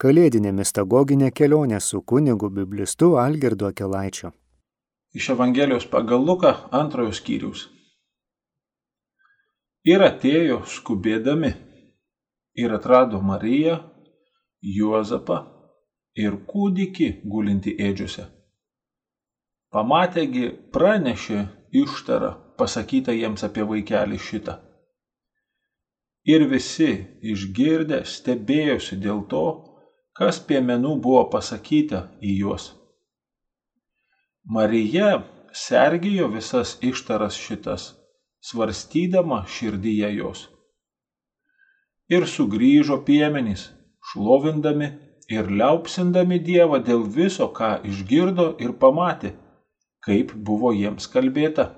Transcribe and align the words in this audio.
Kalėdinė 0.00 0.54
mistagoginė 0.56 1.28
kelionė 1.36 1.78
su 1.84 1.98
kunigu 2.00 2.48
biblistu 2.48 3.18
Algirdu 3.20 3.66
Akelaičiu. 3.68 4.30
Iš 5.12 5.26
Evangelijos 5.34 5.84
pagal 5.92 6.24
Luką 6.24 6.54
antrojo 6.78 7.12
skyriaus. 7.12 7.66
Ir 9.84 10.00
atėjo 10.06 10.62
skubėdami 10.64 11.52
ir 12.64 12.72
atrado 12.78 13.20
Mariją, 13.20 13.76
Juozapą 14.78 15.38
ir 16.16 16.40
kūdikį 16.48 17.12
gulinti 17.28 17.76
ėdžiuose. 17.76 18.24
Pamatėgi 19.68 20.48
pranešė 20.72 21.46
ištarą 21.84 22.34
pasakytą 22.56 23.12
jiems 23.20 23.44
apie 23.44 23.68
vaikelį 23.68 24.26
šitą. 24.32 24.60
Ir 26.24 26.48
visi 26.48 26.94
išgirdę 27.20 28.06
stebėjosi 28.08 28.96
dėl 28.96 29.26
to, 29.28 29.44
kas 30.16 30.40
piemenų 30.46 30.96
buvo 31.02 31.24
pasakyta 31.32 32.06
į 32.20 32.36
juos. 32.42 32.70
Marija 34.44 35.22
sergijo 35.52 36.28
visas 36.32 36.76
ištaras 36.82 37.36
šitas, 37.36 37.90
svarstydama 38.40 39.44
širdyje 39.46 40.14
jos. 40.16 40.48
Ir 42.10 42.26
sugrįžo 42.26 43.02
piemenys, 43.06 43.68
šlovindami 44.10 44.88
ir 45.30 45.50
liaupsindami 45.50 46.40
Dievą 46.42 46.80
dėl 46.82 47.04
viso, 47.04 47.46
ką 47.54 47.76
išgirdo 47.86 48.56
ir 48.58 48.72
pamatė, 48.80 49.34
kaip 50.02 50.32
buvo 50.34 50.72
jiems 50.74 51.06
kalbėta. 51.12 51.68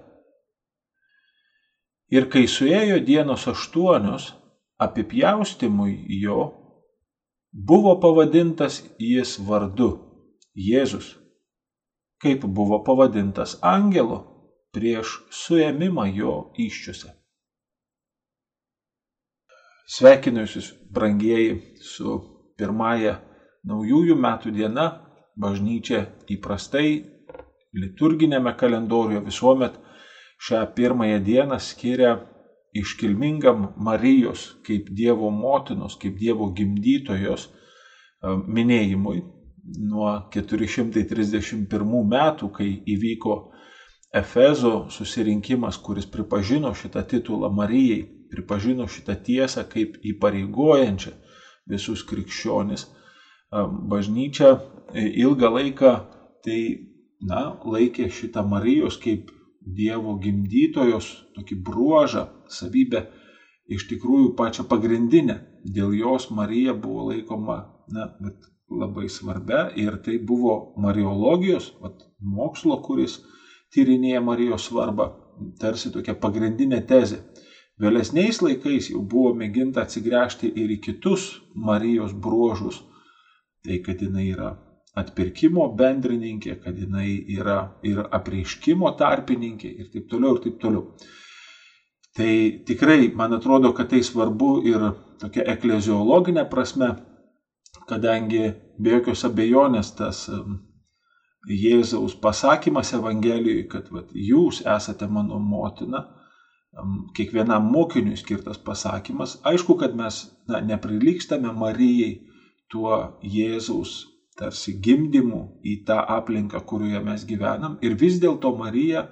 Ir 2.12 2.28
kai 2.32 2.46
suėjo 2.48 2.98
dienos 3.04 3.44
aštuonios, 3.48 4.32
apipjaustimui 4.80 5.94
jo, 6.22 6.40
buvo 7.52 8.00
pavadintas 8.00 8.82
jis 8.98 9.38
vardu 9.48 9.92
Jėzus, 10.56 11.14
kaip 12.20 12.44
buvo 12.44 12.82
pavadintas 12.84 13.56
angelo 13.62 14.18
prieš 14.72 15.20
suėmimą 15.32 16.06
jo 16.16 16.34
iščiuose. 16.60 17.12
Sveikinu 19.92 20.44
jūs, 20.46 20.72
brangieji, 20.88 21.56
su 21.80 22.16
pirmąją 22.56 23.16
naujųjų 23.68 24.16
metų 24.16 24.52
diena. 24.56 24.86
Bažnyčia 25.32 26.02
įprastai 26.28 26.88
liturginėme 27.72 28.52
kalendoriuje 28.60 29.22
visuomet 29.24 29.78
šią 30.44 30.60
pirmąją 30.76 31.22
dieną 31.24 31.56
skiria 31.56 32.18
iškilmingam 32.72 33.72
Marijos 33.76 34.46
kaip 34.66 34.88
Dievo 34.90 35.30
motinos, 35.30 35.96
kaip 36.00 36.16
Dievo 36.18 36.48
gimdytojos 36.56 37.46
e, 37.46 37.52
minėjimui 38.46 39.20
nuo 39.90 40.12
431 40.32 42.06
metų, 42.14 42.48
kai 42.56 42.70
įvyko 42.94 43.36
Efezo 44.12 44.88
susirinkimas, 44.92 45.78
kuris 45.80 46.08
pripažino 46.12 46.72
šitą 46.76 47.04
titulą 47.08 47.48
Marijai, 47.52 48.02
pripažino 48.32 48.88
šitą 48.88 49.16
tiesą 49.24 49.64
kaip 49.68 49.96
įpareigojančią 50.04 51.12
visus 51.68 52.02
krikščionis. 52.08 52.88
E, 52.88 53.66
bažnyčia 53.92 54.56
ilgą 54.96 55.52
laiką 55.58 55.92
tai 56.44 56.58
na, 57.22 57.52
laikė 57.64 58.08
šitą 58.10 58.44
Marijos 58.48 58.96
kaip 59.00 59.30
Dievo 59.62 60.16
gimdytojos 60.18 61.08
tokį 61.36 61.58
bruožą, 61.66 62.26
savybę 62.50 63.04
iš 63.70 63.86
tikrųjų 63.90 64.32
pačią 64.38 64.66
pagrindinę. 64.68 65.38
Dėl 65.62 65.94
jos 65.94 66.30
Marija 66.34 66.74
buvo 66.74 67.12
laikoma 67.12 67.58
na, 67.94 68.08
labai 68.72 69.08
svarbia 69.08 69.68
ir 69.78 69.98
tai 70.02 70.18
buvo 70.18 70.72
Mariologijos, 70.76 71.72
vat, 71.80 72.02
mokslo, 72.18 72.78
kuris 72.82 73.20
tyrinėja 73.72 74.20
Marijos 74.24 74.66
svarbą, 74.68 75.12
tarsi 75.60 75.92
tokia 75.94 76.14
pagrindinė 76.18 76.82
tezė. 76.88 77.22
Vėlesniais 77.80 78.42
laikais 78.42 78.90
jau 78.92 79.00
buvo 79.00 79.32
mėginta 79.34 79.86
atsigręžti 79.86 80.50
ir 80.60 80.74
į 80.74 80.80
kitus 80.84 81.28
Marijos 81.54 82.12
bruožus. 82.12 82.82
Tai, 83.62 83.78
kad 83.86 84.02
jinai 84.02 84.26
yra 84.34 84.52
atpirkimo 84.98 85.68
bendrininkė, 85.76 86.58
kad 86.60 86.76
jinai 86.78 87.22
yra 87.32 87.58
ir 87.86 88.02
apreiškimo 88.12 88.90
tarpininkė 88.98 89.70
ir 89.80 89.88
taip 89.92 90.08
toliau 90.10 90.36
ir 90.36 90.42
taip 90.46 90.58
toliau. 90.60 90.84
Tai 92.12 92.32
tikrai 92.68 93.08
man 93.16 93.32
atrodo, 93.32 93.72
kad 93.72 93.88
tai 93.88 94.02
svarbu 94.04 94.58
ir 94.68 94.90
tokia 95.22 95.46
ekleziologinė 95.54 96.44
prasme, 96.50 96.90
kadangi 97.88 98.50
be 98.76 98.98
jokios 98.98 99.24
abejonės 99.28 99.94
tas 99.96 100.26
Jėzaus 101.42 102.12
pasakymas 102.22 102.92
Evangelijoje, 102.94 103.64
kad 103.70 103.88
vat, 103.90 104.12
jūs 104.14 104.60
esate 104.62 105.08
mano 105.10 105.40
motina, 105.42 106.04
kiekvienam 107.16 107.64
mokiniui 107.72 108.16
skirtas 108.20 108.60
pasakymas, 108.62 109.38
aišku, 109.42 109.74
kad 109.80 109.96
mes 109.96 110.22
na, 110.48 110.60
neprilykstame 110.62 111.50
Marijai 111.56 112.20
tuo 112.70 113.18
Jėzaus 113.24 114.11
tarsi 114.38 114.74
gimdymu 114.80 115.42
į 115.64 115.76
tą 115.88 115.98
aplinką, 116.16 116.62
kurioje 116.66 117.02
mes 117.04 117.26
gyvenam. 117.28 117.76
Ir 117.84 117.96
vis 118.00 118.18
dėlto 118.22 118.54
Marija 118.56 119.06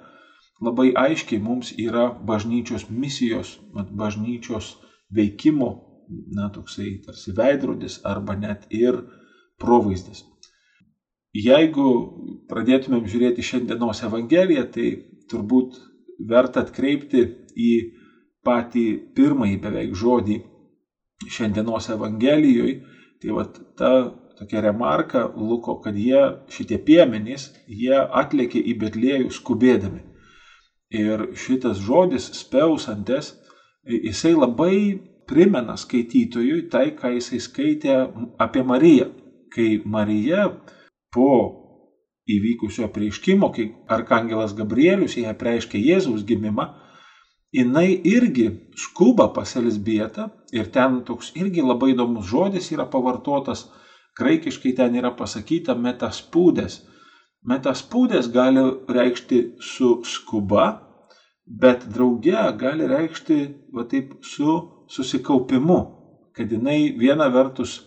labai 0.61 0.91
aiškiai 0.97 1.41
mums 1.41 1.71
yra 1.77 2.09
bažnyčios 2.11 2.87
misijos, 2.89 3.55
bažnyčios 3.73 4.75
veikimo, 5.13 5.71
na, 6.35 6.49
toksai 6.53 6.97
tarsi 7.05 7.33
veidrodis 7.37 7.99
arba 8.03 8.35
net 8.35 8.65
ir 8.69 9.03
provaizdis. 9.61 10.25
Jeigu 11.31 11.87
pradėtumėm 12.51 13.05
žiūrėti 13.07 13.45
šiandienos 13.45 14.03
Evangeliją, 14.03 14.65
tai 14.67 14.87
turbūt 15.31 15.77
verta 16.27 16.65
atkreipti 16.65 17.23
į 17.55 17.71
patį 18.43 18.85
pirmąjį 19.15 19.59
beveik 19.63 19.93
žodį 19.95 20.41
šiandienos 21.31 21.87
Evangelijoje, 21.93 22.81
tai 23.21 23.35
va 23.37 23.45
ta 23.77 23.91
tokia 24.41 24.61
remarka 24.61 25.27
Luko, 25.35 25.75
kad 25.83 25.95
jie, 25.95 26.21
šitie 26.49 26.79
piemenys, 26.81 27.51
jie 27.69 27.93
atlėkė 27.93 28.57
į 28.57 28.73
Betlėjų 28.81 29.29
skubėdami. 29.35 30.01
Ir 30.97 31.27
šitas 31.37 31.77
žodis 31.85 32.25
speusantes, 32.39 33.35
jisai 33.85 34.33
labai 34.33 34.75
primena 35.29 35.77
skaitytojui 35.77 36.65
tai, 36.73 36.89
ką 36.97 37.13
jisai 37.19 37.39
skaitė 37.39 37.97
apie 38.41 38.63
Mariją. 38.65 39.11
Kai 39.53 39.81
Marija 39.85 40.47
po 41.13 41.29
įvykusio 42.31 42.87
prieiškimo, 42.95 43.51
kai 43.53 43.67
arkangelas 43.93 44.55
Gabrielius 44.57 45.19
jai 45.19 45.35
preiškė 45.37 45.77
Jėzaus 45.77 46.25
gimimą, 46.25 46.65
jinai 47.53 47.91
irgi 48.07 48.47
skuba 48.79 49.29
pas 49.35 49.53
Elisbietą 49.59 50.31
ir 50.55 50.71
ten 50.73 51.01
toks 51.05 51.33
irgi 51.37 51.61
labai 51.61 51.91
įdomus 51.93 52.25
žodis 52.33 52.73
yra 52.73 52.89
pavartotas– 52.89 53.67
Graikiškai 54.21 54.75
ten 54.77 54.95
yra 54.99 55.11
pasakyta 55.17 55.75
metaspūdės. 55.77 56.81
Metaspūdės 57.49 58.29
gali 58.33 58.63
reikšti 58.93 59.41
su 59.65 59.95
skuba, 60.05 60.67
bet 61.45 61.87
drauge 61.89 62.43
gali 62.59 62.89
reikšti 62.89 63.39
va 63.73 63.87
taip 63.89 64.13
su 64.21 64.59
susikaupimu, 64.91 65.79
kad 66.37 66.51
jinai 66.53 66.91
viena 66.99 67.31
vertus 67.33 67.79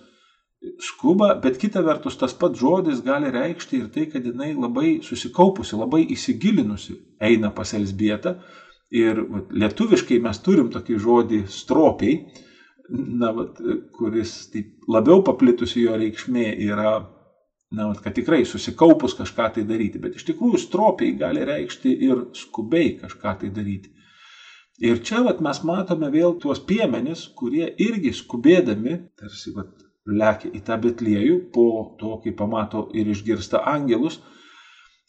skuba, 0.81 1.35
bet 1.41 1.59
kita 1.61 1.83
vertus 1.85 2.17
tas 2.21 2.35
pats 2.37 2.59
žodis 2.61 3.03
gali 3.05 3.31
reikšti 3.33 3.81
ir 3.83 3.91
tai, 3.95 4.07
kad 4.11 4.25
jinai 4.25 4.55
labai 4.55 4.99
susikaupusi, 5.05 5.77
labai 5.77 6.05
įsigilinusi 6.15 6.97
eina 7.21 7.53
pas 7.55 7.75
Elsbietą. 7.77 8.39
Ir 8.95 9.21
va, 9.29 9.43
lietuviškai 9.51 10.21
mes 10.25 10.41
turim 10.45 10.71
tokį 10.73 10.99
žodį 11.03 11.41
stropiai, 11.51 12.19
na, 12.91 13.33
vat, 13.33 13.59
kuris 13.97 14.35
taip 14.53 14.89
labiau 14.91 15.23
paplitusi 15.25 15.85
jo 15.85 15.97
reikšmė 15.99 16.47
yra, 16.67 16.95
na, 17.75 17.89
vat, 17.89 18.03
kad 18.05 18.17
tikrai 18.17 18.43
susikaupus 18.49 19.17
kažką 19.19 19.51
tai 19.57 19.65
daryti, 19.69 20.01
bet 20.03 20.19
iš 20.19 20.27
tikrųjų 20.31 20.61
stropiai 20.61 21.15
gali 21.19 21.45
reikšti 21.49 21.95
ir 22.09 22.27
skubiai 22.37 22.95
kažką 23.01 23.39
tai 23.41 23.53
daryti. 23.55 23.93
Ir 24.83 24.99
čia 25.07 25.23
vat, 25.23 25.41
mes 25.45 25.63
matome 25.63 26.11
vėl 26.11 26.35
tuos 26.43 26.61
piemenis, 26.67 27.29
kurie 27.39 27.69
irgi 27.79 28.11
skubėdami, 28.17 28.99
tarsi 29.21 29.55
vat, 29.55 29.71
lekia 30.05 30.51
į 30.53 30.61
tą 30.67 30.77
Betliejų 30.83 31.37
po 31.55 31.67
to, 32.01 32.19
kai 32.25 32.35
pamato 32.37 32.89
ir 32.93 33.09
išgirsta 33.09 33.63
angelus, 33.71 34.19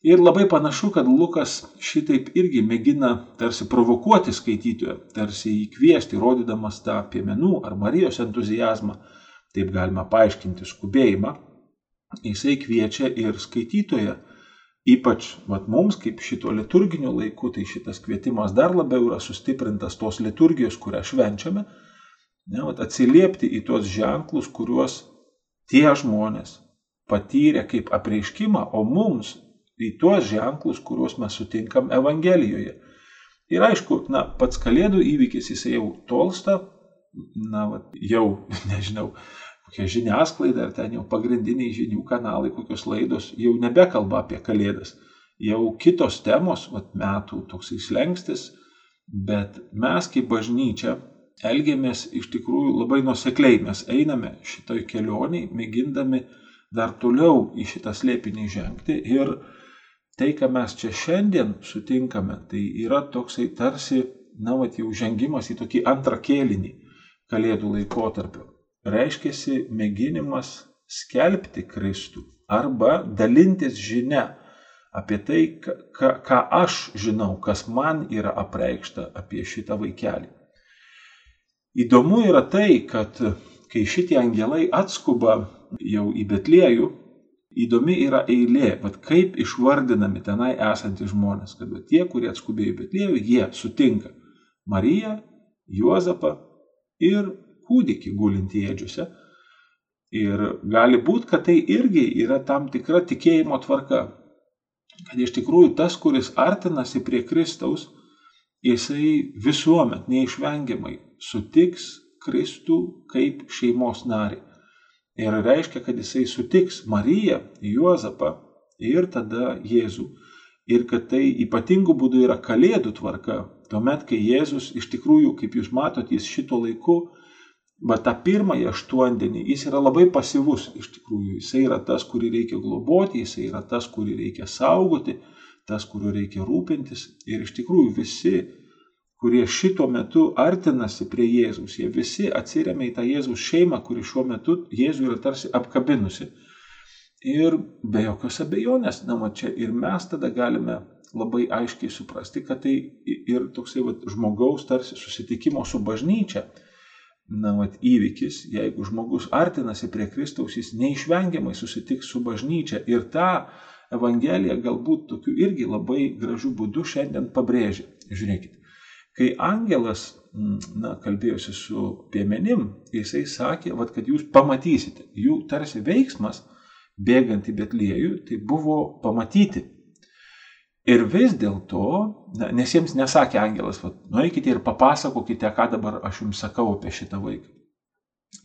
Ir 0.06 0.22
labai 0.22 0.44
panašu, 0.50 0.92
kad 0.94 1.08
Lukas 1.10 1.64
šitaip 1.82 2.28
irgi 2.38 2.62
mėgina 2.62 3.08
tarsi 3.40 3.66
provokuoti 3.66 4.34
skaitytoją, 4.38 5.00
tarsi 5.16 5.54
įkviesti, 5.64 6.20
rodydamas 6.22 6.78
tą 6.86 7.00
piemenų 7.10 7.64
ar 7.66 7.74
Marijos 7.80 8.20
entuzijazmą, 8.22 9.00
taip 9.58 9.72
galima 9.74 10.04
paaiškinti 10.12 10.68
skubėjimą. 10.70 11.32
Jisai 12.22 12.54
kviečia 12.62 13.10
ir 13.10 13.40
skaitytoją, 13.42 14.14
ypač 14.94 15.32
vat, 15.50 15.66
mums 15.74 15.98
kaip 16.04 16.22
šito 16.22 16.54
liturginiu 16.54 17.10
laiku, 17.16 17.50
tai 17.56 17.66
šitas 17.66 17.98
kvietimas 18.06 18.54
dar 18.54 18.76
labiau 18.78 19.08
yra 19.08 19.18
sustiprintas 19.18 19.98
tos 19.98 20.22
liturgijos, 20.22 20.78
kurią 20.78 21.02
švenčiame, 21.02 21.64
ne, 22.54 22.62
vat, 22.68 22.84
atsiliepti 22.86 23.50
į 23.58 23.64
tuos 23.66 23.90
ženklus, 23.90 24.52
kuriuos 24.54 25.00
tie 25.74 25.88
žmonės 25.98 26.60
patyrė 27.10 27.66
kaip 27.74 27.90
apreiškimą, 27.94 28.68
o 28.70 28.86
mums 28.86 29.34
į 29.82 29.96
tuos 30.00 30.28
ženklus, 30.30 30.82
kuriuos 30.84 31.18
mes 31.22 31.36
sutinkam 31.36 31.92
Evangelijoje. 31.94 32.76
Ir 33.52 33.66
aišku, 33.68 34.06
na, 34.10 34.24
pats 34.40 34.60
Kalėdų 34.62 35.02
įvykis 35.06 35.52
jisai 35.54 35.76
jau 35.76 35.90
tolsta, 36.10 36.60
na, 37.52 37.66
va, 37.70 37.82
jau, 38.02 38.26
nežinau, 38.72 39.12
kokia 39.68 39.88
žiniasklaida 39.98 40.68
ar 40.68 40.76
ten 40.76 40.96
jau 40.98 41.06
pagrindiniai 41.10 41.74
žinių 41.76 42.04
kanalai, 42.08 42.54
kokios 42.56 42.86
laidos, 42.90 43.32
jau 43.38 43.56
nebekalba 43.62 44.24
apie 44.24 44.42
Kalėdas. 44.42 44.96
Jau 45.42 45.68
kitos 45.82 46.22
temos, 46.24 46.70
va, 46.72 46.86
metų 46.96 47.44
toksai 47.52 47.78
slengstis, 47.84 48.50
bet 49.06 49.60
mes 49.76 50.08
kaip 50.10 50.30
bažnyčia 50.32 50.96
elgiamės 51.44 52.06
iš 52.16 52.30
tikrųjų 52.34 52.78
labai 52.80 53.02
nusekliai. 53.04 53.60
Mes 53.66 53.84
einame 53.92 54.38
šitoj 54.48 54.86
kelioniai, 54.90 55.50
mėgindami 55.52 56.24
dar 56.76 56.96
toliau 57.02 57.50
į 57.56 57.68
šitą 57.76 57.94
slėpinį 57.96 58.48
žengti 58.52 58.96
ir 59.18 59.36
tai, 60.20 60.32
ką 60.38 60.50
mes 60.52 60.76
čia 60.80 60.92
šiandien 60.96 61.56
sutinkame, 61.64 62.38
tai 62.50 62.64
yra 62.86 63.02
toksai 63.12 63.50
tarsi, 63.58 64.04
na, 64.40 64.56
va, 64.60 64.68
jau 64.68 64.92
žengimas 64.92 65.52
į 65.52 65.60
tokį 65.62 65.84
antrą 65.92 66.20
kėlinį 66.24 66.72
kalėdų 67.32 67.74
laikotarpio. 67.78 68.48
Reiškia 68.86 69.62
mėginimas 69.74 70.56
skelbti 70.86 71.66
Kristų 71.66 72.22
arba 72.48 73.00
dalintis 73.04 73.80
žinia 73.82 74.36
apie 74.96 75.18
tai, 75.28 75.42
ką, 75.60 76.12
ką 76.24 76.42
aš 76.62 76.92
žinau, 76.96 77.36
kas 77.42 77.66
man 77.68 78.06
yra 78.14 78.32
apreikšta 78.46 79.10
apie 79.18 79.44
šitą 79.44 79.80
vaikelį. 79.82 80.30
Įdomu 81.76 82.22
yra 82.30 82.46
tai, 82.48 82.86
kad 82.88 83.18
kai 83.72 83.84
šitie 83.84 84.16
angelai 84.22 84.70
atskuba 84.72 85.36
jau 85.84 86.06
į 86.16 86.24
Betliejų, 86.30 86.88
įdomi 87.56 87.96
yra 88.06 88.24
eilė, 88.32 88.74
bet 88.82 89.00
kaip 89.06 89.38
išvardinami 89.40 90.22
tenai 90.26 90.52
esantys 90.72 91.14
žmonės, 91.14 91.56
kad 91.60 91.72
tie, 91.90 92.04
kurie 92.12 92.30
atskubėjo 92.32 92.74
į 92.74 92.78
Betliejų, 92.82 93.22
jie 93.30 93.48
sutinka 93.56 94.12
Mariją, 94.68 95.18
Juozapą 95.66 96.36
ir 97.02 97.32
kūdikį 97.66 98.14
gulinti 98.20 98.66
ėdžiuose. 98.70 99.08
Ir 100.16 100.44
gali 100.72 101.00
būti, 101.02 101.28
kad 101.32 101.48
tai 101.48 101.58
irgi 101.60 102.06
yra 102.24 102.38
tam 102.46 102.70
tikra 102.72 103.02
tikėjimo 103.10 103.58
tvarka. 103.64 104.06
Kad 105.10 105.20
iš 105.20 105.34
tikrųjų 105.36 105.74
tas, 105.80 105.98
kuris 106.00 106.32
artinasi 106.40 107.02
prie 107.04 107.24
Kristaus, 107.28 107.90
jisai 108.64 109.34
visuomet 109.46 110.08
neišvengiamai 110.12 111.00
sutiks 111.20 111.90
Kristų 112.26 112.78
kaip 113.12 113.44
šeimos 113.52 114.06
narį. 114.10 114.45
Ir 115.16 115.32
reiškia, 115.46 115.80
kad 115.80 115.98
jisai 115.98 116.26
sutiks 116.28 116.82
Mariją, 116.92 117.40
Juozapą 117.64 118.34
ir 118.80 119.08
tada 119.12 119.54
Jėzų. 119.64 120.10
Ir 120.68 120.84
kad 120.90 121.06
tai 121.12 121.30
ypatingų 121.46 121.94
būdų 121.96 122.24
yra 122.26 122.36
kalėdų 122.42 122.92
tvarka. 122.98 123.38
Tuomet, 123.70 124.04
kai 124.10 124.18
Jėzus 124.20 124.74
iš 124.76 124.90
tikrųjų, 124.92 125.36
kaip 125.40 125.56
jūs 125.56 125.72
matote, 125.72 126.14
jis 126.18 126.28
šito 126.28 126.60
laiku, 126.60 126.98
bet 127.80 128.04
tą 128.06 128.16
pirmąjį 128.26 128.68
aštuondienį, 128.72 129.46
jis 129.54 129.66
yra 129.70 129.80
labai 129.86 130.10
pasyvus. 130.12 130.68
Iš 130.76 130.92
tikrųjų, 130.98 131.38
jisai 131.40 131.64
yra 131.70 131.80
tas, 131.88 132.04
kurį 132.10 132.34
reikia 132.36 132.60
globoti, 132.60 133.24
jisai 133.24 133.48
yra 133.48 133.64
tas, 133.70 133.88
kurį 133.88 134.18
reikia 134.20 134.50
saugoti, 134.50 135.20
tas, 135.70 135.88
kuriuo 135.90 136.12
reikia 136.18 136.44
rūpintis. 136.46 137.08
Ir 137.30 137.46
iš 137.46 137.56
tikrųjų 137.62 137.96
visi 138.02 138.36
kurie 139.26 139.48
šito 139.48 139.88
metu 139.90 140.28
artinasi 140.38 141.08
prie 141.10 141.26
Jėzus. 141.26 141.80
Jie 141.80 141.88
visi 141.90 142.28
atsiriamia 142.30 142.92
į 142.92 142.94
tą 142.94 143.06
Jėzus 143.08 143.42
šeimą, 143.42 143.80
kuri 143.82 144.04
šiuo 144.06 144.22
metu 144.30 144.54
Jėzų 144.70 145.08
yra 145.08 145.16
tarsi 145.24 145.50
apkabinusi. 145.60 146.28
Ir 147.26 147.56
be 147.82 148.04
jokios 148.04 148.38
abejonės, 148.44 149.00
na, 149.08 149.16
va 149.18 149.32
čia 149.34 149.50
ir 149.50 149.72
mes 149.74 150.06
tada 150.12 150.30
galime 150.30 150.76
labai 151.18 151.48
aiškiai 151.58 151.90
suprasti, 151.90 152.44
kad 152.46 152.62
tai 152.68 152.76
ir 153.10 153.48
toksai 153.56 153.82
va, 153.88 153.96
žmogaus 154.14 154.68
tarsi 154.70 154.94
susitikimo 155.00 155.64
su 155.66 155.82
bažnyčia. 155.88 156.44
Na, 157.34 157.56
va, 157.58 157.66
įvykis, 157.82 158.44
jeigu 158.54 158.86
žmogus 158.86 159.26
artinasi 159.34 159.90
prie 159.96 160.06
Kristaus, 160.12 160.60
jis 160.60 160.70
neišvengiamai 160.78 161.56
susitiks 161.58 162.14
su 162.14 162.22
bažnyčia 162.22 162.84
ir 162.86 163.10
tą 163.10 163.32
Evangeliją 163.98 164.60
galbūt 164.62 165.10
tokiu 165.10 165.34
irgi 165.48 165.66
labai 165.66 166.12
gražiu 166.22 166.54
būdu 166.62 166.86
šiandien 166.94 167.32
pabrėžia. 167.34 167.90
Žiūrėkit, 168.14 168.62
Kai 169.16 169.32
angelas 169.40 170.10
mm, 170.36 170.58
na, 170.82 170.96
kalbėjosi 171.00 171.54
su 171.56 171.86
piemenim, 172.12 172.68
jisai 172.92 173.24
sakė, 173.30 173.72
vat, 173.80 173.94
kad 173.96 174.08
jūs 174.12 174.26
pamatysite, 174.36 175.08
jų 175.16 175.46
tarsi 175.50 175.80
veiksmas 175.86 176.42
bėgant 177.00 177.48
į 177.48 177.56
Betliejų, 177.62 178.12
tai 178.28 178.40
buvo 178.40 179.00
pamatyti. 179.04 179.64
Ir 180.86 181.02
vis 181.10 181.34
dėlto, 181.34 181.86
nes 182.54 182.76
jiems 182.76 182.94
nesakė 182.94 183.40
angelas, 183.42 183.80
vat, 183.82 183.96
nueikite 184.12 184.52
ir 184.52 184.62
papasakokite, 184.66 185.50
ką 185.56 185.72
dabar 185.72 185.98
aš 186.06 186.22
jums 186.22 186.44
sakau 186.44 186.76
apie 186.76 186.92
šitą 186.94 187.18
vaiką. 187.24 187.50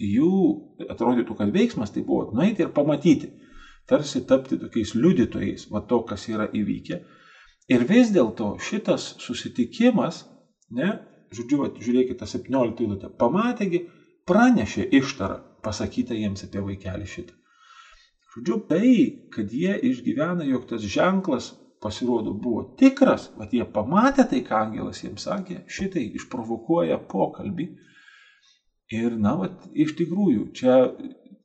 Jų 0.00 0.86
atrodytų, 0.88 1.34
kad 1.36 1.50
veiksmas 1.52 1.90
tai 1.92 2.06
buvo 2.06 2.30
nueiti 2.32 2.62
ir 2.64 2.70
pamatyti, 2.72 3.34
tarsi 3.90 4.22
tapti 4.24 4.56
tokiais 4.56 4.94
liudytojais, 4.94 5.66
va 5.68 5.82
to, 5.82 6.00
kas 6.06 6.28
yra 6.30 6.46
įvykę. 6.46 7.02
Ir 7.70 7.84
vis 7.90 8.14
dėlto 8.14 8.54
šitas 8.62 9.16
susitikimas 9.20 10.24
Ne? 10.76 10.90
Žodžiu, 11.34 11.64
at, 11.66 11.78
žiūrėkite 11.82 12.26
17 12.26 12.84
eilutę. 12.84 13.10
Pamatėgi, 13.20 13.84
pranešė 14.26 14.86
ištarą 15.00 15.40
pasakytą 15.64 16.16
jiems 16.18 16.46
apie 16.46 16.62
vaikelį 16.66 17.08
šitą. 17.10 17.36
Žodžiu, 18.34 18.58
tai, 18.70 18.90
kad 19.34 19.50
jie 19.50 19.74
išgyvena, 19.90 20.46
jog 20.46 20.66
tas 20.70 20.84
ženklas 20.86 21.50
pasirodo 21.82 22.34
buvo 22.36 22.62
tikras, 22.78 23.28
kad 23.38 23.54
jie 23.56 23.64
pamatė 23.76 24.26
tai, 24.30 24.42
ką 24.46 24.58
angelas 24.66 25.02
jiems 25.02 25.26
sakė, 25.26 25.62
šitai 25.70 26.04
išprovokuoja 26.18 27.00
pokalbį. 27.10 27.66
Ir, 28.94 29.16
na, 29.22 29.36
vat, 29.38 29.66
iš 29.70 29.94
tikrųjų, 29.98 30.48
čia 30.54 30.76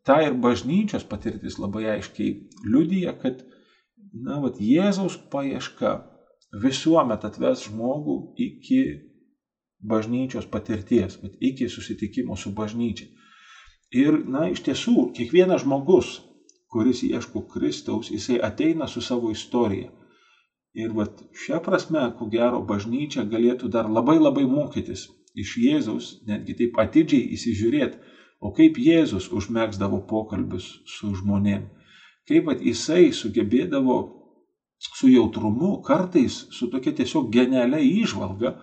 ta 0.06 0.20
ir 0.26 0.38
bažnyčios 0.42 1.06
patirtis 1.10 1.60
labai 1.62 1.86
aiškiai 1.96 2.36
liudyja, 2.66 3.14
kad, 3.22 3.42
na, 4.14 4.40
vat, 4.44 4.62
Jėzaus 4.62 5.18
paieška 5.34 5.96
visuomet 6.62 7.26
atves 7.28 7.66
žmogų 7.68 8.18
iki 8.48 8.80
bažnyčios 9.92 10.48
patirties, 10.52 11.20
bet 11.22 11.36
iki 11.40 11.70
susitikimo 11.70 12.36
su 12.36 12.52
bažnyčia. 12.56 13.08
Ir, 13.96 14.18
na, 14.28 14.48
iš 14.52 14.64
tiesų, 14.66 15.12
kiekvienas 15.16 15.64
žmogus, 15.64 16.18
kuris 16.72 17.04
ieško 17.08 17.46
Kristaus, 17.54 18.10
jisai 18.12 18.40
ateina 18.44 18.88
su 18.88 19.02
savo 19.02 19.32
istorija. 19.32 19.92
Ir 20.76 20.92
vat 20.98 21.22
šią 21.46 21.62
prasme, 21.64 22.02
ko 22.18 22.28
gero, 22.32 22.60
bažnyčia 22.68 23.24
galėtų 23.32 23.70
dar 23.72 23.88
labai 23.88 24.18
labai 24.20 24.44
mokytis 24.50 25.06
iš 25.36 25.56
Jėzaus, 25.62 26.10
netgi 26.28 26.56
taip 26.60 26.76
atidžiai 26.84 27.30
įsižiūrėti, 27.38 28.02
o 28.44 28.52
kaip 28.56 28.78
Jėzus 28.80 29.30
užmėgsdavo 29.32 30.02
pokalbius 30.10 30.68
su 30.98 31.14
žmonėm. 31.16 31.70
Kaip 32.28 32.50
vat 32.50 32.62
jisai 32.64 33.14
sugebėdavo 33.14 33.98
su 34.78 35.10
jautrumu, 35.12 35.78
kartais 35.86 36.42
su 36.52 36.68
tokia 36.74 36.94
tiesiog 36.98 37.30
genialia 37.32 37.80
įžvalga, 37.80 38.56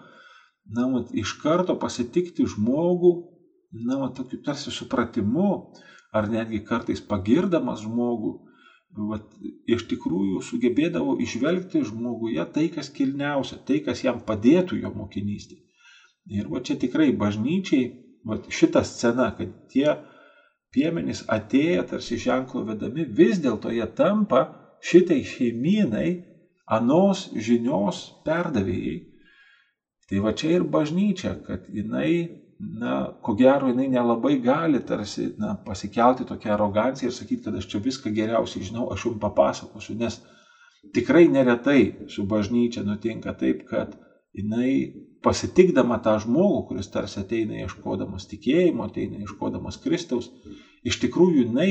na, 0.74 0.86
mat, 0.88 1.10
iš 1.12 1.34
karto 1.42 1.76
pasitikti 1.80 2.46
žmogų, 2.48 3.12
na, 3.86 3.98
mat, 4.02 4.14
tokiu 4.18 4.40
tarsi 4.44 4.72
supratimu, 4.74 5.50
ar 6.12 6.28
netgi 6.32 6.62
kartais 6.64 7.02
pagirdamas 7.08 7.84
žmogų, 7.86 8.32
vat, 9.08 9.26
iš 9.70 9.86
tikrųjų 9.90 10.42
sugebėdavo 10.44 11.16
išvelgti 11.24 11.84
žmoguje 11.88 12.44
tai, 12.54 12.68
kas 12.72 12.92
kilniausia, 12.92 13.60
tai, 13.66 13.80
kas 13.84 14.04
jam 14.04 14.20
padėtų 14.26 14.80
jo 14.82 14.92
mokinystė. 14.96 15.60
Ir 16.30 16.48
va 16.52 16.60
čia 16.62 16.76
tikrai 16.78 17.10
bažnyčiai, 17.18 17.88
va 18.28 18.38
šita 18.48 18.84
scena, 18.86 19.32
kad 19.36 19.54
tie 19.72 19.96
piemenys 20.72 21.24
atėję 21.28 21.86
tarsi 21.90 22.18
ženklo 22.20 22.64
vedami, 22.68 23.04
vis 23.04 23.40
dėlto 23.42 23.72
jie 23.74 23.88
tampa 23.96 24.44
šitai 24.82 25.22
šeimynai 25.26 26.10
anos 26.72 27.26
žinios 27.34 28.04
perdavėjai 28.26 29.11
Tai 30.12 30.18
va 30.20 30.34
čia 30.36 30.50
ir 30.58 30.64
bažnyčia, 30.68 31.30
kad 31.40 31.64
jinai, 31.72 32.28
na, 32.60 32.96
ko 33.24 33.32
gero, 33.32 33.70
jinai 33.70 33.86
nelabai 33.88 34.34
gali 34.44 34.82
tarsi, 34.84 35.30
na, 35.40 35.54
pasikelti 35.64 36.26
tokią 36.28 36.50
aroganciją 36.52 37.08
ir 37.08 37.14
sakyti, 37.16 37.46
kad 37.46 37.56
aš 37.56 37.68
čia 37.70 37.80
viską 37.80 38.12
geriausiai 38.12 38.66
žinau, 38.68 38.90
aš 38.92 39.06
jums 39.06 39.22
papasakosiu, 39.22 39.96
nes 40.02 40.18
tikrai 40.92 41.30
neretai 41.32 41.94
su 42.12 42.26
bažnyčia 42.28 42.84
nutinka 42.84 43.32
taip, 43.40 43.62
kad 43.70 43.96
jinai 44.36 44.92
pasitikdama 45.24 45.96
tą 46.04 46.18
žmogų, 46.26 46.60
kuris 46.68 46.92
tarsi 46.92 47.22
ateina 47.22 47.62
ieškodamas 47.62 48.28
tikėjimo, 48.34 48.84
ateina 48.92 49.24
ieškodamas 49.24 49.80
Kristaus, 49.80 50.28
iš 50.84 51.00
tikrųjų 51.06 51.46
jinai 51.46 51.70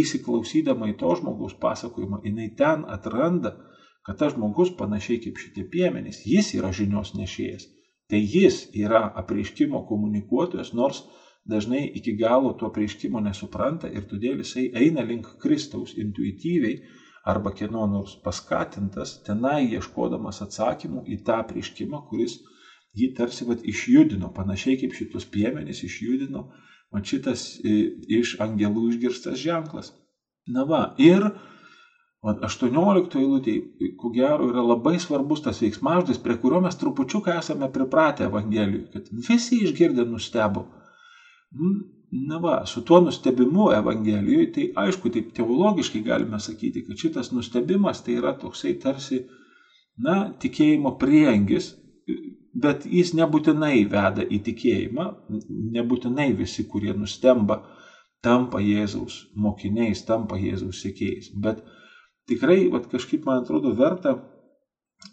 įsiklausydama 0.00 0.90
į 0.90 0.98
to 1.04 1.14
žmogaus 1.22 1.54
pasakojimą, 1.62 2.24
jinai 2.26 2.50
ten 2.58 2.82
atranda, 2.98 3.54
kad 4.06 4.18
tas 4.18 4.34
žmogus 4.34 4.74
panašiai 4.74 5.22
kaip 5.22 5.38
šitie 5.38 5.68
piemenys, 5.70 6.24
jis 6.26 6.50
yra 6.58 6.74
žinios 6.74 7.14
nešėjas. 7.14 7.70
Tai 8.10 8.20
jis 8.22 8.66
yra 8.74 9.02
apreiškimo 9.18 9.82
komunikuotojas, 9.88 10.72
nors 10.72 11.02
dažnai 11.46 11.84
iki 11.98 12.14
galo 12.18 12.52
to 12.58 12.70
prieškimo 12.74 13.20
nesupranta 13.22 13.90
ir 13.90 14.06
todėl 14.10 14.42
jisai 14.42 14.68
eina 14.74 15.02
link 15.06 15.32
Kristaus 15.42 15.94
intuityviai 15.98 16.78
arba 17.26 17.50
kieno 17.54 17.86
nors 17.90 18.14
paskatintas, 18.22 19.16
tenai 19.26 19.64
ieškodamas 19.74 20.38
atsakymų 20.44 21.02
į 21.10 21.18
tą 21.26 21.40
prieškimą, 21.48 22.04
kuris 22.10 22.38
jį 22.96 23.10
tarsi 23.18 23.46
vat, 23.48 23.64
išjudino, 23.66 24.30
panašiai 24.34 24.78
kaip 24.80 24.94
šitus 24.94 25.26
piemenys 25.32 25.82
išjudino, 25.84 26.46
o 26.94 27.02
šitas 27.02 27.58
iš 27.66 28.36
angelų 28.42 28.86
išgirstas 28.92 29.42
ženklas. 29.42 29.90
Na 30.46 30.62
va, 30.64 30.82
ir 31.02 31.26
18 32.26 33.18
eilutėje, 33.20 33.90
ko 34.00 34.10
gero, 34.14 34.48
yra 34.50 34.64
labai 34.64 34.96
svarbus 35.02 35.44
tas 35.44 35.60
veiksmažodis, 35.62 36.18
prie 36.22 36.36
kurio 36.42 36.60
mes 36.64 36.78
trupučiuką 36.80 37.36
esame 37.38 37.68
pripratę 37.72 38.26
Evangelijoje, 38.26 38.88
kad 38.92 39.10
visi 39.28 39.60
išgirdę 39.62 40.06
nustebo. 40.08 40.66
Na 42.16 42.38
va, 42.42 42.58
su 42.66 42.82
tuo 42.86 43.00
nustebimu 43.04 43.70
Evangelijoje, 43.76 44.50
tai 44.52 44.66
aišku, 44.86 45.10
taip 45.14 45.32
teologiškai 45.36 46.02
galime 46.06 46.40
sakyti, 46.42 46.84
kad 46.86 46.98
šitas 46.98 47.32
nustebimas 47.34 48.02
tai 48.02 48.18
yra 48.20 48.34
toksai 48.38 48.74
tarsi, 48.82 49.22
na, 50.02 50.18
tikėjimo 50.42 50.96
priengis, 51.00 51.72
bet 52.56 52.86
jis 52.88 53.12
nebūtinai 53.18 53.84
veda 53.90 54.24
į 54.24 54.40
tikėjimą, 54.50 55.08
nebūtinai 55.76 56.30
visi, 56.38 56.64
kurie 56.68 56.94
nustemba, 56.96 57.60
tampa 58.24 58.60
Jėzaus 58.62 59.26
mokiniais, 59.34 60.02
tampa 60.06 60.38
Jėzaus 60.40 60.80
sėkėjais. 60.82 61.30
Bet 61.34 61.62
tikrai 62.30 62.66
vat, 62.72 62.88
kažkaip, 62.90 63.26
man 63.26 63.44
atrodo, 63.44 63.72
verta 63.76 64.16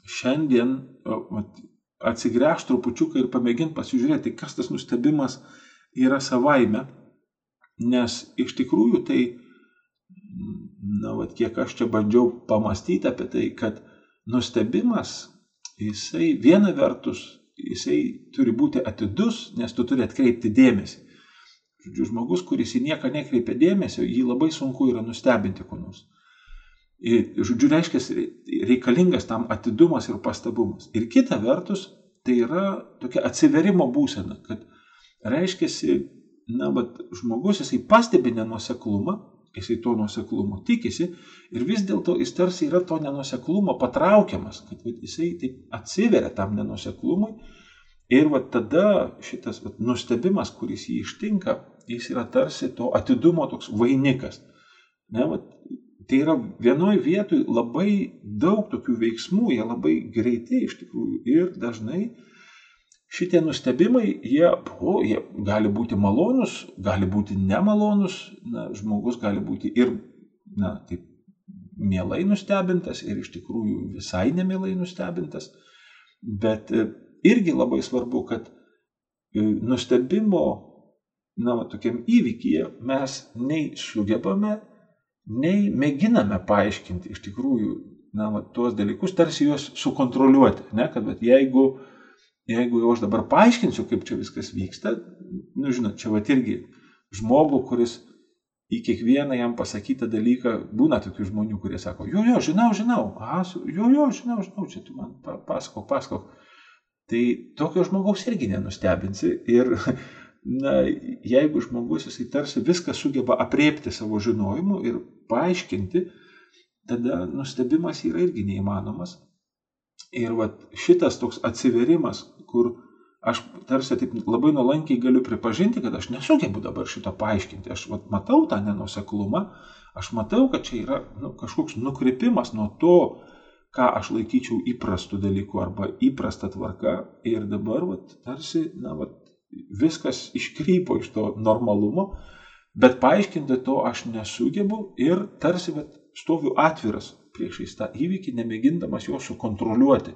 šiandien 0.10 0.75
vat, 1.05 1.62
atsigręžti 2.03 2.72
trupučiuką 2.72 3.22
ir 3.22 3.29
pamėginti 3.32 3.75
pasižiūrėti, 3.77 4.36
kas 4.39 4.58
tas 4.58 4.72
nustebimas 4.74 5.39
yra 5.96 6.20
savaime. 6.24 6.88
Nes 7.84 8.20
iš 8.39 8.53
tikrųjų 8.60 9.00
tai, 9.08 9.22
na, 11.01 11.13
vat, 11.17 11.34
kiek 11.38 11.58
aš 11.63 11.77
čia 11.79 11.88
bandžiau 11.89 12.27
pamastyti 12.50 13.10
apie 13.10 13.29
tai, 13.29 13.46
kad 13.58 13.79
nustebimas, 14.29 15.15
jisai 15.82 16.34
viena 16.39 16.74
vertus, 16.75 17.24
jisai 17.58 17.98
turi 18.36 18.53
būti 18.55 18.84
atidus, 18.84 19.51
nes 19.58 19.74
tu 19.74 19.86
turi 19.89 20.05
atkreipti 20.05 20.51
dėmesį. 20.53 21.01
Žodžiu, 21.84 22.05
žmogus, 22.13 22.43
kuris 22.48 22.77
į 22.77 22.86
nieką 22.86 23.10
nekreipia 23.12 23.58
dėmesio, 23.60 24.05
jį 24.08 24.22
labai 24.29 24.51
sunku 24.55 24.88
yra 24.91 25.01
nustebinti 25.03 25.65
kuo 25.67 25.79
nors. 25.82 26.05
Žodžiu, 27.03 27.67
reiškia, 27.67 28.00
reikalingas 28.69 29.27
tam 29.27 29.43
atidumas 29.51 30.07
ir 30.07 30.22
pastabumas. 30.24 30.88
Ir 30.95 31.10
kita 31.12 31.36
vertus, 31.43 31.89
tai 32.24 32.38
yra 32.45 32.77
tokia 33.01 33.25
atsiverimo 33.27 33.89
būsena, 33.91 34.38
kad 34.48 34.63
reiškia, 35.27 35.67
na, 36.55 36.69
bet 36.72 37.01
žmogus, 37.19 37.60
jisai 37.60 37.81
pastebi 37.89 38.31
nenuseklumą, 38.31 39.17
jisai 39.55 39.81
to 39.83 39.93
nuseklumo 39.95 40.62
tikisi 40.65 41.10
ir 41.53 41.65
vis 41.67 41.83
dėlto 41.86 42.15
jis 42.17 42.33
tarsi 42.33 42.67
yra 42.69 42.81
to 42.88 42.98
nenuseklumo 43.01 43.75
patraukiamas, 43.81 44.63
kad 44.69 44.81
jisai 44.86 45.33
taip 45.41 45.60
atsiveria 45.77 46.31
tam 46.33 46.55
nenuseklumui 46.57 47.36
ir 48.13 48.29
vat, 48.33 48.50
tada 48.53 49.12
šitas 49.24 49.62
vat, 49.63 49.77
nustebimas, 49.79 50.51
kuris 50.57 50.88
jį 50.89 51.03
ištinka, 51.03 51.60
jis 51.89 52.10
yra 52.13 52.25
tarsi 52.29 52.72
to 52.77 52.89
atidumo 52.98 53.45
toks 53.51 53.69
vainikas. 53.69 54.41
Ne, 55.13 55.27
vat, 55.29 55.45
Tai 56.10 56.19
yra 56.19 56.36
vienoje 56.60 57.00
vietoje 57.05 57.45
labai 57.48 57.91
daug 58.24 58.67
tokių 58.72 58.95
veiksmų, 59.05 59.51
jie 59.55 59.63
labai 59.63 59.95
greitai 60.15 60.63
iš 60.65 60.77
tikrųjų 60.81 61.19
ir 61.36 61.51
dažnai 61.60 62.07
šitie 63.13 63.41
nustebimai, 63.45 64.07
jie, 64.25 64.48
o, 64.81 64.98
jie 65.05 65.19
gali 65.45 65.69
būti 65.69 65.98
malonus, 66.00 66.63
gali 66.81 67.07
būti 67.10 67.38
nemalonus, 67.38 68.17
na, 68.50 68.67
žmogus 68.74 69.19
gali 69.22 69.43
būti 69.43 69.69
ir, 69.77 69.93
na, 70.57 70.75
taip, 70.89 71.05
mielai 71.77 72.24
nustebintas 72.25 73.03
ir 73.05 73.22
iš 73.22 73.29
tikrųjų 73.36 73.93
visai 74.00 74.31
nemielai 74.33 74.74
nustebintas, 74.79 75.51
bet 76.24 76.74
e, 76.74 76.88
irgi 77.29 77.53
labai 77.53 77.83
svarbu, 77.86 78.25
kad 78.29 78.50
e, 78.50 79.45
nustebimo, 79.45 80.45
na, 81.38 81.60
tokiam 81.69 82.01
įvykyje 82.10 82.69
mes 82.81 83.19
nei 83.38 83.72
sugebame 83.77 84.57
nei 85.27 85.69
mėginame 85.71 86.39
paaiškinti 86.47 87.13
iš 87.13 87.21
tikrųjų 87.27 87.73
na, 88.13 88.29
va, 88.33 88.43
tuos 88.55 88.75
dalykus, 88.77 89.15
tarsi 89.17 89.47
juos 89.47 89.71
sukontroliuoti. 89.79 90.69
Ne? 90.77 90.87
Kad 90.93 91.07
bet, 91.07 91.23
jeigu, 91.25 91.65
jeigu 92.49 92.81
jau 92.83 92.93
aš 92.93 93.03
dabar 93.05 93.25
paaiškinsiu, 93.31 93.87
kaip 93.89 94.05
čia 94.07 94.19
viskas 94.19 94.53
vyksta, 94.55 94.95
nu 95.57 95.73
žinot, 95.73 95.97
čia 96.01 96.13
va 96.13 96.21
irgi 96.21 96.59
žmogų, 97.17 97.63
kuris 97.69 97.99
į 98.73 98.79
kiekvieną 98.85 99.37
jam 99.37 99.57
pasakytą 99.57 100.07
dalyką, 100.09 100.55
būna 100.73 100.99
tokių 101.03 101.27
žmonių, 101.29 101.59
kurie 101.61 101.79
sako, 101.81 102.07
jo, 102.09 102.23
jo, 102.25 102.39
žinau, 102.41 102.71
žinau, 102.77 103.03
aha, 103.21 103.43
jo, 103.65 103.89
jo, 103.93 104.07
žinau, 104.15 104.39
žinau, 104.45 104.65
čia 104.69 104.81
tu 104.85 104.95
man 104.97 105.13
pasakok, 105.47 105.85
pasakok. 105.89 106.31
Tai 107.11 107.21
tokio 107.59 107.83
žmogaus 107.83 108.23
irgi 108.31 108.47
nenustebinsi 108.53 109.33
ir 109.51 109.75
na, 110.45 110.81
jeigu 111.23 111.62
žmogus 111.63 112.07
jisai 112.07 112.27
tarsi 112.31 112.62
viską 112.62 112.93
sugeba 112.93 113.38
apriepti 113.39 113.91
savo 113.91 114.19
žinojimu 114.19 114.81
ir 114.85 115.00
paaiškinti, 115.31 116.05
tada 116.88 117.23
nustebimas 117.25 118.03
yra 118.07 118.23
irgi 118.25 118.43
neįmanomas. 118.47 119.17
Ir 120.13 120.35
vat, 120.38 120.59
šitas 120.77 121.17
toks 121.21 121.39
atsiverimas, 121.47 122.25
kur 122.50 122.73
aš 123.23 123.39
tarsi 123.69 123.95
taip 123.97 124.15
labai 124.27 124.51
nuolankiai 124.53 125.00
galiu 125.01 125.23
pripažinti, 125.23 125.81
kad 125.81 125.95
aš 125.95 126.09
nesugebu 126.13 126.62
dabar 126.62 126.89
šito 126.89 127.13
paaiškinti. 127.17 127.71
Aš 127.71 127.88
vat, 127.89 128.09
matau 128.12 128.43
tą 128.51 128.59
nenuseklumą, 128.65 129.45
aš 129.95 130.12
matau, 130.17 130.50
kad 130.51 130.67
čia 130.67 130.81
yra 130.83 131.00
nu, 131.21 131.31
kažkoks 131.39 131.79
nukrypimas 131.79 132.51
nuo 132.57 132.67
to, 132.81 132.97
ką 133.73 133.88
aš 133.97 134.12
laikyčiau 134.13 134.59
įprastų 134.75 135.17
dalykų 135.23 135.62
arba 135.63 135.89
įprasta 136.03 136.51
tvarka. 136.53 136.97
Ir 137.25 137.47
dabar 137.50 137.88
vat, 137.89 138.17
tarsi, 138.27 138.67
na, 138.75 138.93
vat, 139.00 139.15
viskas 139.81 140.29
iškrypo 140.38 140.98
iš 141.01 141.12
to 141.15 141.33
normalumo, 141.38 142.10
bet 142.74 143.00
paaiškinti 143.01 143.60
to 143.65 143.81
aš 143.86 144.05
nesugebu 144.05 144.93
ir 144.98 145.27
tarsi 145.41 145.75
bet, 145.75 145.91
stoviu 146.17 146.53
atviras 146.57 147.13
priešais 147.33 147.75
tą 147.77 147.89
įvykį, 147.93 148.36
nemėgindamas 148.38 149.10
jo 149.10 149.19
sukontroliuoti 149.19 150.13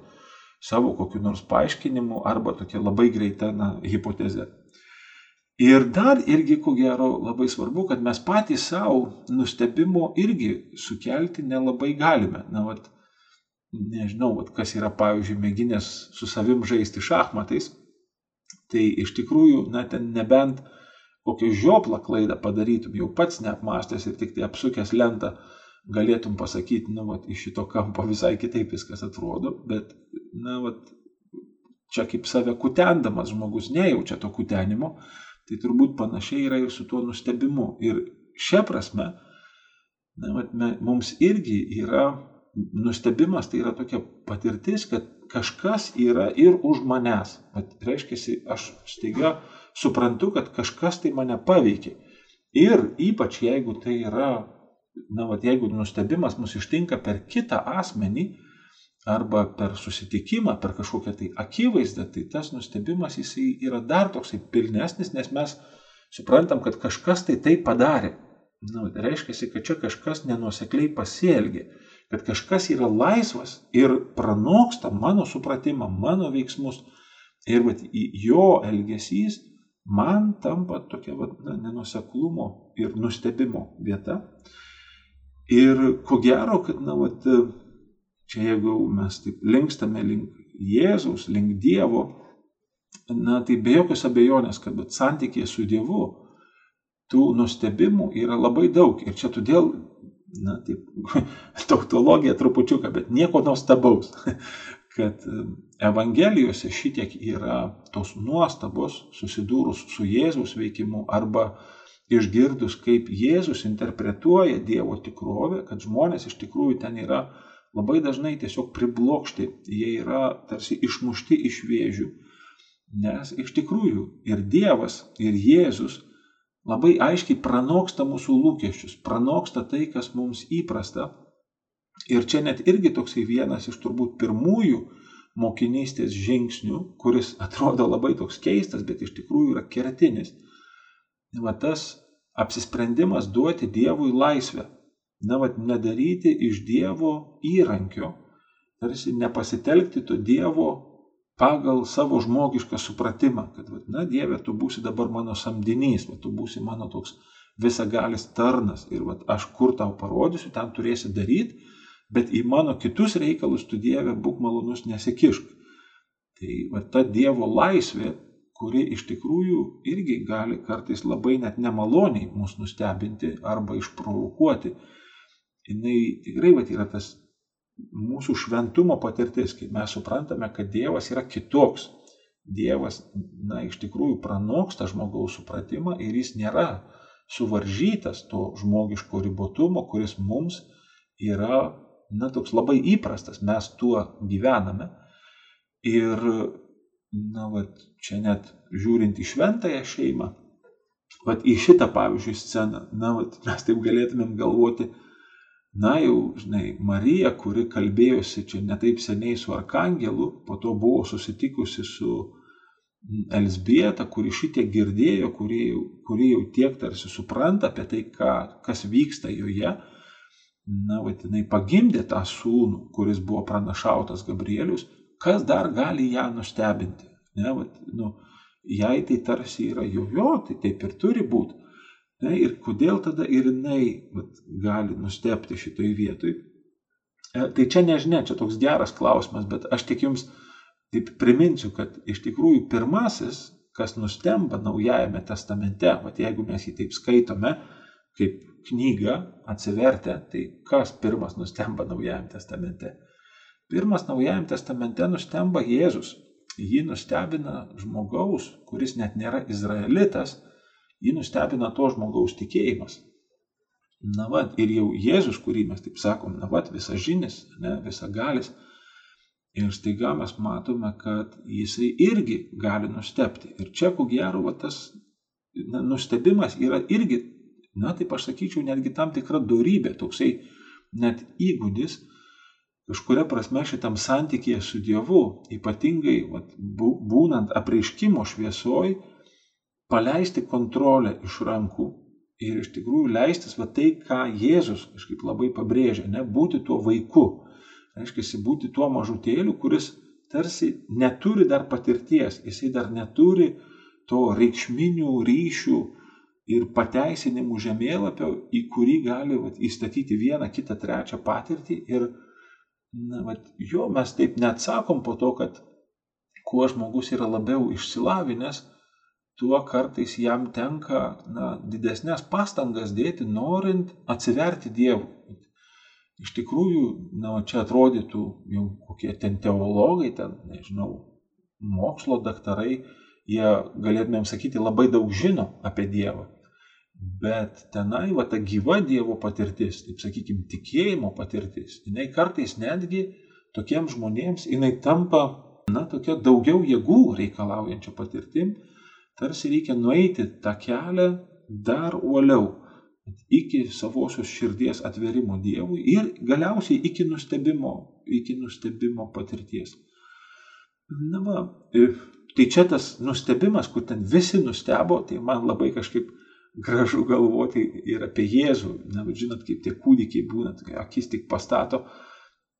savo 0.60 0.94
kokiu 0.96 1.20
nors 1.22 1.42
paaiškinimu 1.42 2.22
arba 2.26 2.52
tokia 2.52 2.80
labai 2.82 3.10
greita 3.14 3.52
na, 3.52 3.78
hipoteze. 3.82 4.46
Ir 5.58 5.88
dar 5.90 6.20
irgi, 6.26 6.60
ko 6.62 6.74
gero, 6.78 7.08
labai 7.18 7.48
svarbu, 7.50 7.88
kad 7.90 8.02
mes 8.02 8.20
patys 8.22 8.68
savo 8.70 9.24
nustebimo 9.30 10.12
irgi 10.16 10.52
sukelti 10.78 11.42
nelabai 11.42 11.96
galime. 11.98 12.44
Na, 12.54 12.62
vat, 12.66 12.86
nežinau, 13.72 14.36
vat, 14.36 14.52
kas 14.54 14.76
yra, 14.78 14.90
pavyzdžiui, 15.00 15.38
mėginęs 15.42 15.88
su 16.14 16.30
savim 16.30 16.62
žaisti 16.62 17.02
šachmatais, 17.02 17.72
Tai 18.72 18.84
iš 19.04 19.14
tikrųjų, 19.16 19.62
na, 19.72 19.84
ten 19.88 20.10
nebent 20.12 20.60
kokią 21.28 21.52
žioplą 21.62 22.00
klaidą 22.04 22.36
padarytum, 22.40 22.96
jau 22.96 23.08
pats 23.16 23.40
neapmastęs 23.44 24.06
ir 24.08 24.18
tik 24.20 24.34
tai 24.36 24.44
apsukęs 24.48 24.92
lentą 24.96 25.34
galėtum 25.92 26.36
pasakyti, 26.36 26.92
nu, 26.92 27.06
vat, 27.08 27.24
iš 27.32 27.46
šito 27.46 27.64
kampo 27.68 28.04
visai 28.08 28.34
kitaip 28.40 28.72
viskas 28.76 29.04
atrodo, 29.06 29.54
bet, 29.68 29.94
na, 30.36 30.58
vat, 30.64 30.80
čia 31.94 32.04
kaip 32.08 32.28
save 32.28 32.52
kutendamas 32.60 33.32
žmogus 33.32 33.70
nejaučia 33.72 34.18
to 34.20 34.28
kutenimo, 34.34 34.96
tai 35.48 35.56
turbūt 35.62 35.96
panašiai 35.96 36.44
yra 36.50 36.60
ir 36.60 36.72
su 36.72 36.84
tuo 36.88 37.00
nustebimu. 37.06 37.70
Ir 37.88 38.02
šia 38.36 38.60
prasme, 38.68 39.14
na, 40.20 40.34
vat, 40.36 40.52
me, 40.52 40.74
mums 40.84 41.14
irgi 41.24 41.62
yra 41.80 42.10
nustebimas, 42.72 43.48
tai 43.48 43.60
yra 43.62 43.72
tokia 43.76 44.00
patirtis, 44.26 44.86
kad 44.90 45.06
kažkas 45.30 45.92
yra 45.96 46.28
ir 46.36 46.58
už 46.62 46.82
manęs. 46.88 47.38
Bet 47.54 47.76
reiškia, 47.84 48.18
aš 48.54 48.72
staiga 48.88 49.38
suprantu, 49.76 50.32
kad 50.34 50.50
kažkas 50.54 51.02
tai 51.02 51.12
mane 51.14 51.38
paveikia. 51.46 51.94
Ir 52.56 52.90
ypač 52.98 53.42
jeigu 53.44 53.76
tai 53.82 54.00
yra, 54.08 54.30
na, 55.14 55.26
vat, 55.28 55.44
jeigu 55.44 55.68
nustebimas 55.70 56.38
mus 56.38 56.56
ištinka 56.58 56.98
per 57.04 57.22
kitą 57.28 57.60
asmenį 57.78 58.28
arba 59.08 59.44
per 59.56 59.76
susitikimą, 59.76 60.56
per 60.60 60.74
kažkokią 60.76 61.12
tai 61.16 61.28
akivaizdą, 61.44 62.08
tai 62.12 62.24
tas 62.32 62.50
nustebimas 62.52 63.18
jisai 63.20 63.50
yra 63.64 63.80
dar 63.80 64.10
toksai 64.12 64.40
pilnesnis, 64.52 65.12
nes 65.14 65.30
mes 65.32 65.54
suprantam, 66.12 66.60
kad 66.64 66.80
kažkas 66.80 67.24
tai 67.28 67.36
tai 67.44 67.56
padarė. 67.60 68.16
Na, 68.74 68.88
reiškia, 68.90 69.52
kad 69.52 69.62
čia 69.62 69.76
kažkas 69.78 70.24
nenusekliai 70.26 70.88
pasielgė 70.90 71.68
kad 72.10 72.24
kažkas 72.24 72.70
yra 72.72 72.88
laisvas 72.88 73.58
ir 73.72 73.92
pranoksta 74.16 74.90
mano 74.90 75.26
supratimą, 75.26 75.88
mano 75.88 76.30
veiksmus. 76.32 76.80
Ir 77.48 77.62
vat, 77.64 77.82
jo 77.92 78.60
elgesys 78.64 79.38
man 79.88 80.34
tampa 80.42 80.80
tokia 80.90 81.14
vat, 81.16 81.36
na, 81.44 81.56
nenuseklumo 81.56 82.72
ir 82.76 82.96
nustebimo 82.96 83.76
vieta. 83.84 84.22
Ir 85.48 86.00
ko 86.04 86.18
gero, 86.20 86.58
kad, 86.64 86.80
na, 86.84 86.96
vat, 86.96 87.24
čia 88.28 88.50
jeigu 88.50 88.80
mes 88.92 89.20
taip 89.24 89.44
linkstame 89.44 90.04
link 90.04 90.34
Jėzaus, 90.58 91.28
link 91.30 91.60
Dievo, 91.62 92.02
na 93.14 93.40
tai 93.46 93.56
be 93.62 93.76
jokios 93.76 94.04
abejonės, 94.08 94.58
kad 94.60 94.80
santykėje 94.92 95.46
su 95.48 95.64
Dievu 95.68 96.08
tų 97.08 97.30
nustebimų 97.38 98.10
yra 98.20 98.36
labai 98.36 98.68
daug. 98.72 99.00
Ir 99.06 99.16
čia 99.16 99.30
todėl, 99.32 99.70
na 100.44 100.58
taip, 100.66 100.84
tautologija 101.68 102.36
trupučiuką, 102.36 102.90
bet 102.92 103.10
nieko 103.10 103.42
nuostabaus, 103.44 104.12
kad 104.96 105.22
Evangelijose 105.78 106.70
šitiek 106.74 107.12
yra 107.20 107.58
tos 107.94 108.14
nuostabos 108.16 109.04
susidūrus 109.14 109.84
su 109.92 110.06
Jėzaus 110.08 110.56
veikimu 110.58 111.04
arba 111.08 111.52
išgirdus, 112.10 112.78
kaip 112.82 113.10
Jėzus 113.12 113.64
interpretuoja 113.68 114.58
Dievo 114.64 114.96
tikrovę, 115.04 115.62
kad 115.68 115.84
žmonės 115.84 116.26
iš 116.30 116.38
tikrųjų 116.40 116.80
ten 116.82 116.98
yra 117.04 117.28
labai 117.76 118.00
dažnai 118.02 118.34
tiesiog 118.40 118.72
priblokšti, 118.74 119.48
jie 119.68 119.92
yra 120.00 120.32
tarsi 120.48 120.78
išmušti 120.88 121.38
iš 121.50 121.62
vėžių. 121.68 122.08
Nes 123.04 123.34
iš 123.36 123.52
tikrųjų 123.54 124.04
ir 124.26 124.42
Dievas, 124.48 125.02
ir 125.20 125.36
Jėzus 125.36 126.00
labai 126.68 126.96
aiškiai 127.00 127.38
pranoksta 127.44 128.04
mūsų 128.08 128.36
lūkesčius, 128.44 128.98
pranoksta 129.04 129.64
tai, 129.68 129.86
kas 129.92 130.12
mums 130.14 130.44
įprasta. 130.52 131.10
Ir 132.08 132.24
čia 132.28 132.42
net 132.44 132.62
irgi 132.68 132.92
toksai 132.94 133.24
vienas 133.26 133.66
iš 133.68 133.80
turbūt 133.82 134.18
pirmųjų 134.20 134.82
mokinystės 135.38 136.12
žingsnių, 136.14 136.82
kuris 137.00 137.34
atrodo 137.44 137.88
labai 137.88 138.14
toks 138.18 138.38
keistas, 138.44 138.84
bet 138.84 139.02
iš 139.02 139.16
tikrųjų 139.20 139.56
yra 139.56 139.64
kertinis 139.68 140.34
va 141.36 141.52
tas 141.52 141.98
apsisprendimas 142.38 143.28
duoti 143.28 143.66
Dievui 143.66 144.12
laisvę. 144.12 144.68
Na, 145.20 145.36
va, 145.38 145.48
nedaryti 145.58 146.30
iš 146.46 146.62
Dievo 146.62 147.40
įrankio, 147.42 148.12
tarsi 148.78 149.10
nepasitelkti 149.12 150.04
to 150.06 150.14
Dievo 150.14 150.68
pagal 151.38 151.84
savo 151.86 152.20
žmogišką 152.20 152.78
supratimą, 152.82 153.48
kad, 153.56 153.70
va, 153.70 153.80
na, 153.86 154.04
Dieve, 154.04 154.38
tu 154.44 154.54
būsi 154.54 154.82
dabar 154.84 155.10
mano 155.12 155.36
samdinys, 155.38 156.08
va, 156.10 156.18
tu 156.22 156.32
būsi 156.34 156.62
mano 156.64 156.90
toks 156.92 157.16
visagalis 157.62 158.28
tarnas 158.36 158.86
ir 158.90 159.04
va, 159.06 159.18
aš 159.34 159.48
kur 159.56 159.74
tau 159.78 159.94
parodysiu, 159.98 160.52
ten 160.54 160.72
turėsi 160.74 161.12
daryti, 161.14 161.58
bet 162.10 162.30
į 162.34 162.44
mano 162.46 162.74
kitus 162.80 163.16
reikalus 163.20 163.66
tu 163.70 163.78
Dieve 163.78 164.14
būk 164.14 164.40
malonus 164.42 164.86
nesikišk. 164.86 165.54
Tai 166.38 166.56
va, 166.72 166.82
ta 166.82 167.02
Dievo 167.02 167.46
laisvė 167.50 168.14
kuri 168.58 168.82
iš 168.94 169.04
tikrųjų 169.06 169.60
irgi 169.86 170.18
gali 170.26 170.58
kartais 170.66 171.04
labai 171.06 171.36
net 171.42 171.58
nemaloniai 171.62 172.28
mus 172.34 172.56
nustebinti 172.58 173.36
arba 173.46 173.76
išprovokuoti. 173.78 174.74
Jis 175.68 176.22
tikrai 176.24 176.54
vat, 176.56 176.70
yra 176.72 176.88
tas 176.90 177.12
mūsų 177.78 178.34
šventumo 178.42 178.98
patirtis, 179.02 179.54
kai 179.58 179.68
mes 179.74 179.94
suprantame, 179.94 180.50
kad 180.54 180.70
Dievas 180.72 181.10
yra 181.12 181.24
kitoks. 181.28 181.88
Dievas, 182.48 183.02
na, 183.44 183.60
iš 183.66 183.76
tikrųjų 183.82 184.22
pranoksta 184.24 184.86
žmogaus 184.88 185.34
supratimą 185.36 185.98
ir 186.00 186.16
jis 186.16 186.32
nėra 186.40 186.68
suvaržytas 187.28 188.22
to 188.30 188.54
žmogiško 188.56 189.20
ribotumo, 189.26 189.82
kuris 189.90 190.14
mums 190.16 190.62
yra, 191.20 191.74
na, 192.08 192.30
toks 192.32 192.54
labai 192.56 192.78
įprastas, 192.94 193.42
mes 193.44 193.68
tuo 193.80 194.06
gyvename. 194.30 194.88
Ir 195.84 196.24
na, 197.12 197.48
vat, 197.52 197.76
čia 198.02 198.20
net 198.22 198.48
žiūrint 198.72 199.20
į 199.20 199.26
šventąją 199.28 199.82
šeimą, 199.92 200.30
vat, 201.28 201.44
į 201.44 201.54
šitą, 201.60 201.88
pavyzdžiui, 201.94 202.34
sceną, 202.36 202.82
na, 202.92 203.12
vat, 203.18 203.38
mes 203.46 203.64
taip 203.68 203.80
galėtumėm 203.84 204.34
galvoti, 204.40 204.88
na 205.82 205.94
jau, 206.02 206.34
žinai, 206.40 206.72
Marija, 206.90 207.30
kuri 207.42 207.66
kalbėjosi 207.70 208.44
čia 208.50 208.62
netaip 208.64 209.00
seniai 209.02 209.36
su 209.36 209.54
Arkangelu, 209.56 210.30
po 210.46 210.56
to 210.62 210.74
buvo 210.74 211.04
susitikusi 211.06 211.84
su 211.86 212.16
Elsbieta, 213.38 214.08
kuri 214.10 214.32
šitiek 214.34 214.68
girdėjo, 214.74 215.30
kuri 215.36 215.62
kuri 216.08 216.32
jau 216.32 216.42
tiek 216.52 216.74
tarsi 216.80 217.08
supranta 217.08 217.70
apie 217.70 217.84
tai, 217.90 218.02
ką, 218.12 218.34
kas 218.64 218.84
vyksta 218.90 219.30
joje, 219.30 219.74
na, 220.88 221.00
vadinai, 221.04 221.44
pagimdė 221.48 222.02
tą 222.10 222.24
sūnų, 222.26 222.88
kuris 222.92 223.20
buvo 223.24 223.44
pranašautas 223.48 224.26
Gabrielius 224.26 224.84
kas 225.18 225.44
dar 225.44 225.68
gali 225.68 226.12
ją 226.12 226.30
nustebinti? 226.34 227.06
Ne, 227.36 227.52
vat, 227.54 227.78
nu, 227.92 228.12
jai 228.80 229.02
tai 229.06 229.18
tarsi 229.26 229.70
yra 229.72 229.84
jo, 229.86 230.06
jo, 230.14 230.30
tai 230.46 230.58
taip 230.62 230.84
ir 230.86 230.94
turi 231.02 231.24
būti. 231.34 231.58
Ne, 232.24 232.34
ir 232.34 232.56
kodėl 232.62 232.98
tada 233.02 233.26
ir 233.26 233.46
jinai 233.46 233.82
vat, 234.14 234.40
gali 234.64 234.96
nustebti 234.98 235.58
šitoj 235.58 235.92
vietoj? 235.98 236.34
E, 236.34 237.44
tai 237.54 237.66
čia 237.70 237.84
nežinia, 237.84 238.24
čia 238.26 238.34
toks 238.38 238.58
geras 238.58 238.94
klausimas, 238.96 239.46
bet 239.50 239.68
aš 239.74 239.84
tik 239.86 240.02
jums 240.06 240.26
taip 240.94 241.12
priminsiu, 241.20 241.70
kad 241.76 241.94
iš 242.10 242.22
tikrųjų 242.24 242.64
pirmasis, 242.72 243.44
kas 243.78 243.94
nustemba 243.94 244.58
Naujajame 244.58 245.20
testamente, 245.28 245.92
vat, 246.02 246.18
jeigu 246.18 246.42
mes 246.48 246.64
jį 246.66 246.74
taip 246.80 246.96
skaitome, 246.96 247.54
kaip 248.18 248.40
knygą 248.66 249.18
atsivertę, 249.52 250.16
tai 250.32 250.42
kas 250.66 250.90
pirmas 251.02 251.36
nustemba 251.38 251.86
Naujajame 251.86 252.32
testamente? 252.32 252.96
Pirmas 253.70 254.08
Naujajam 254.08 254.48
testamente 254.48 255.06
nustemba 255.06 255.62
Jėzus. 255.62 256.16
Jį 256.58 256.82
nustebina 256.88 257.68
žmogaus, 257.78 258.48
kuris 258.66 258.96
net 258.98 259.14
nėra 259.14 259.44
izraelitas, 259.46 260.38
jį 261.04 261.14
nustebina 261.16 261.70
to 261.76 261.90
žmogaus 261.94 262.36
tikėjimas. 262.38 262.98
Na 264.16 264.28
va, 264.30 264.44
ir 264.62 264.70
jau 264.70 264.88
Jėzus, 264.94 265.40
kurį 265.42 265.64
mes 265.72 265.82
taip 265.82 265.98
sakom, 265.98 266.36
na 266.38 266.46
va, 266.50 266.62
visažinis, 266.74 267.40
visagalis. 267.84 268.52
Ir 269.58 269.72
staiga 269.74 270.12
mes 270.14 270.36
matome, 270.38 270.92
kad 271.00 271.34
jisai 271.42 271.88
irgi 272.04 272.36
gali 272.62 272.90
nustepti. 272.92 273.50
Ir 273.58 273.72
čia, 273.74 273.90
ko 273.96 274.06
gero, 274.06 274.44
va, 274.44 274.52
tas 274.54 274.92
na, 275.66 275.82
nustebimas 275.82 276.54
yra 276.60 276.78
irgi, 276.94 277.22
na 277.74 277.94
taip 277.96 278.12
aš 278.14 278.28
sakyčiau, 278.30 278.62
netgi 278.66 278.94
tam 278.94 279.10
tikra 279.14 279.40
darybė, 279.42 279.96
toksai 279.98 280.30
net 281.02 281.24
įgūdis, 281.42 281.98
kažkuria 282.88 283.26
prasme 283.28 283.64
šitam 283.68 283.98
santykėje 284.00 284.60
su 284.64 284.80
Dievu, 284.84 285.22
ypatingai 285.58 286.20
vat, 286.30 286.54
būnant 286.58 287.52
apreiškimo 287.58 288.24
šviesoj, 288.24 288.94
paleisti 289.92 290.44
kontrolę 290.52 291.16
iš 291.24 291.40
rankų 291.48 291.88
ir 292.44 292.60
iš 292.62 292.72
tikrųjų 292.74 293.12
leistis 293.14 293.56
va 293.58 293.66
tai, 293.76 293.90
ką 294.08 294.26
Jėzus 294.42 294.86
kažkaip 294.92 295.24
labai 295.26 295.48
pabrėžia, 295.54 296.06
ne 296.06 296.22
būti 296.22 296.60
tuo 296.66 296.78
vaiku. 296.84 297.26
Reiškia, 297.98 298.42
būti 298.46 298.70
tuo 298.74 298.86
mažutėliu, 298.94 299.56
kuris 299.58 299.90
tarsi 300.30 300.68
neturi 301.02 301.48
dar 301.48 301.66
patirties, 301.72 302.42
jisai 302.44 302.70
dar 302.74 302.92
neturi 302.94 303.54
to 304.08 304.28
reikšminių 304.38 305.14
ryšių 305.26 305.78
ir 306.54 306.68
pateisinimų 306.76 307.58
žemėlapio, 307.64 308.30
į 308.54 308.62
kurį 308.72 308.96
gali 309.04 309.36
vat, 309.40 309.58
įstatyti 309.58 310.16
vieną, 310.20 310.48
kitą, 310.52 310.78
trečią 310.80 311.18
patirtį 311.24 311.80
ir 311.90 312.06
na, 312.92 313.24
vat, 313.26 313.50
jo 313.72 313.88
mes 313.92 314.14
taip 314.16 314.38
neatsakom 314.40 315.02
po 315.04 315.16
to, 315.20 315.34
kad 315.40 315.58
kuo 316.48 316.68
žmogus 316.70 317.10
yra 317.12 317.28
labiau 317.28 317.68
išsilavinęs, 317.74 318.62
tuo 319.38 319.60
kartais 319.62 320.16
jam 320.18 320.48
tenka 320.54 321.02
na, 321.30 321.52
didesnės 321.62 322.24
pastangas 322.30 322.94
dėti, 322.96 323.26
norint 323.26 323.92
atsiverti 324.10 324.72
Dievui. 324.74 325.36
Iš 326.18 326.32
tikrųjų, 326.34 326.86
na, 327.22 327.36
čia 327.46 327.62
atrodytų 327.62 328.22
jau 328.50 328.64
kokie 328.88 329.12
ten 329.22 329.36
teologai, 329.42 330.10
ten, 330.16 330.34
nežinau, 330.50 330.88
mokslo 331.62 332.18
daktarai, 332.24 332.80
jie 333.30 333.52
galėtumėm 333.84 334.26
sakyti 334.26 334.58
labai 334.58 334.88
daug 334.90 335.12
žino 335.14 335.52
apie 335.62 335.86
Dievą. 335.86 336.26
Bet 337.22 337.68
tenai 337.70 338.08
va 338.16 338.24
ta 338.26 338.40
gyva 338.42 338.80
Dievo 338.82 339.14
patirtis, 339.22 339.84
taip 339.86 340.02
sakykime, 340.02 340.48
tikėjimo 340.50 341.12
patirtis, 341.14 341.78
jinai 341.86 342.08
kartais 342.14 342.56
netgi 342.58 343.04
tokiems 343.54 343.94
žmonėms, 343.94 344.48
jinai 344.50 344.72
tampa, 344.82 345.22
na, 345.70 345.84
tokia 345.86 346.16
daugiau 346.18 346.64
jėgų 346.66 346.98
reikalaujančia 347.20 347.94
patirtim, 347.94 348.56
tarsi 349.18 349.50
reikia 349.52 349.74
nueiti 349.74 350.26
tą 350.42 350.54
kelią 350.62 351.08
dar 351.48 351.96
uoliau, 351.96 352.58
iki 353.30 353.64
savosios 353.72 354.28
širdies 354.28 354.82
atverimo 354.84 355.38
Dievui 355.42 355.82
ir 355.94 356.12
galiausiai 356.30 356.80
iki 356.90 357.06
nustebimo, 357.08 357.74
iki 358.06 358.36
nustebimo 358.36 359.08
patirties. 359.14 359.74
Na 361.12 361.20
va, 361.24 361.42
tai 362.36 362.46
čia 362.52 362.64
tas 362.68 362.96
nustebimas, 363.00 363.68
kur 363.72 363.84
ten 363.88 364.04
visi 364.12 364.40
nustebo, 364.44 365.00
tai 365.08 365.18
man 365.20 365.46
labai 365.48 365.70
kažkaip 365.74 366.08
gražu 366.64 367.04
galvoti 367.08 367.64
ir 367.86 368.04
apie 368.04 368.26
Jėzų. 368.28 368.74
Na, 368.94 369.04
žinot, 369.14 369.44
kaip 369.46 369.62
tie 369.64 369.74
kūdikiai 369.76 370.26
būna, 370.28 370.54
akis 370.84 371.10
tik 371.12 371.28
pastato 371.30 371.84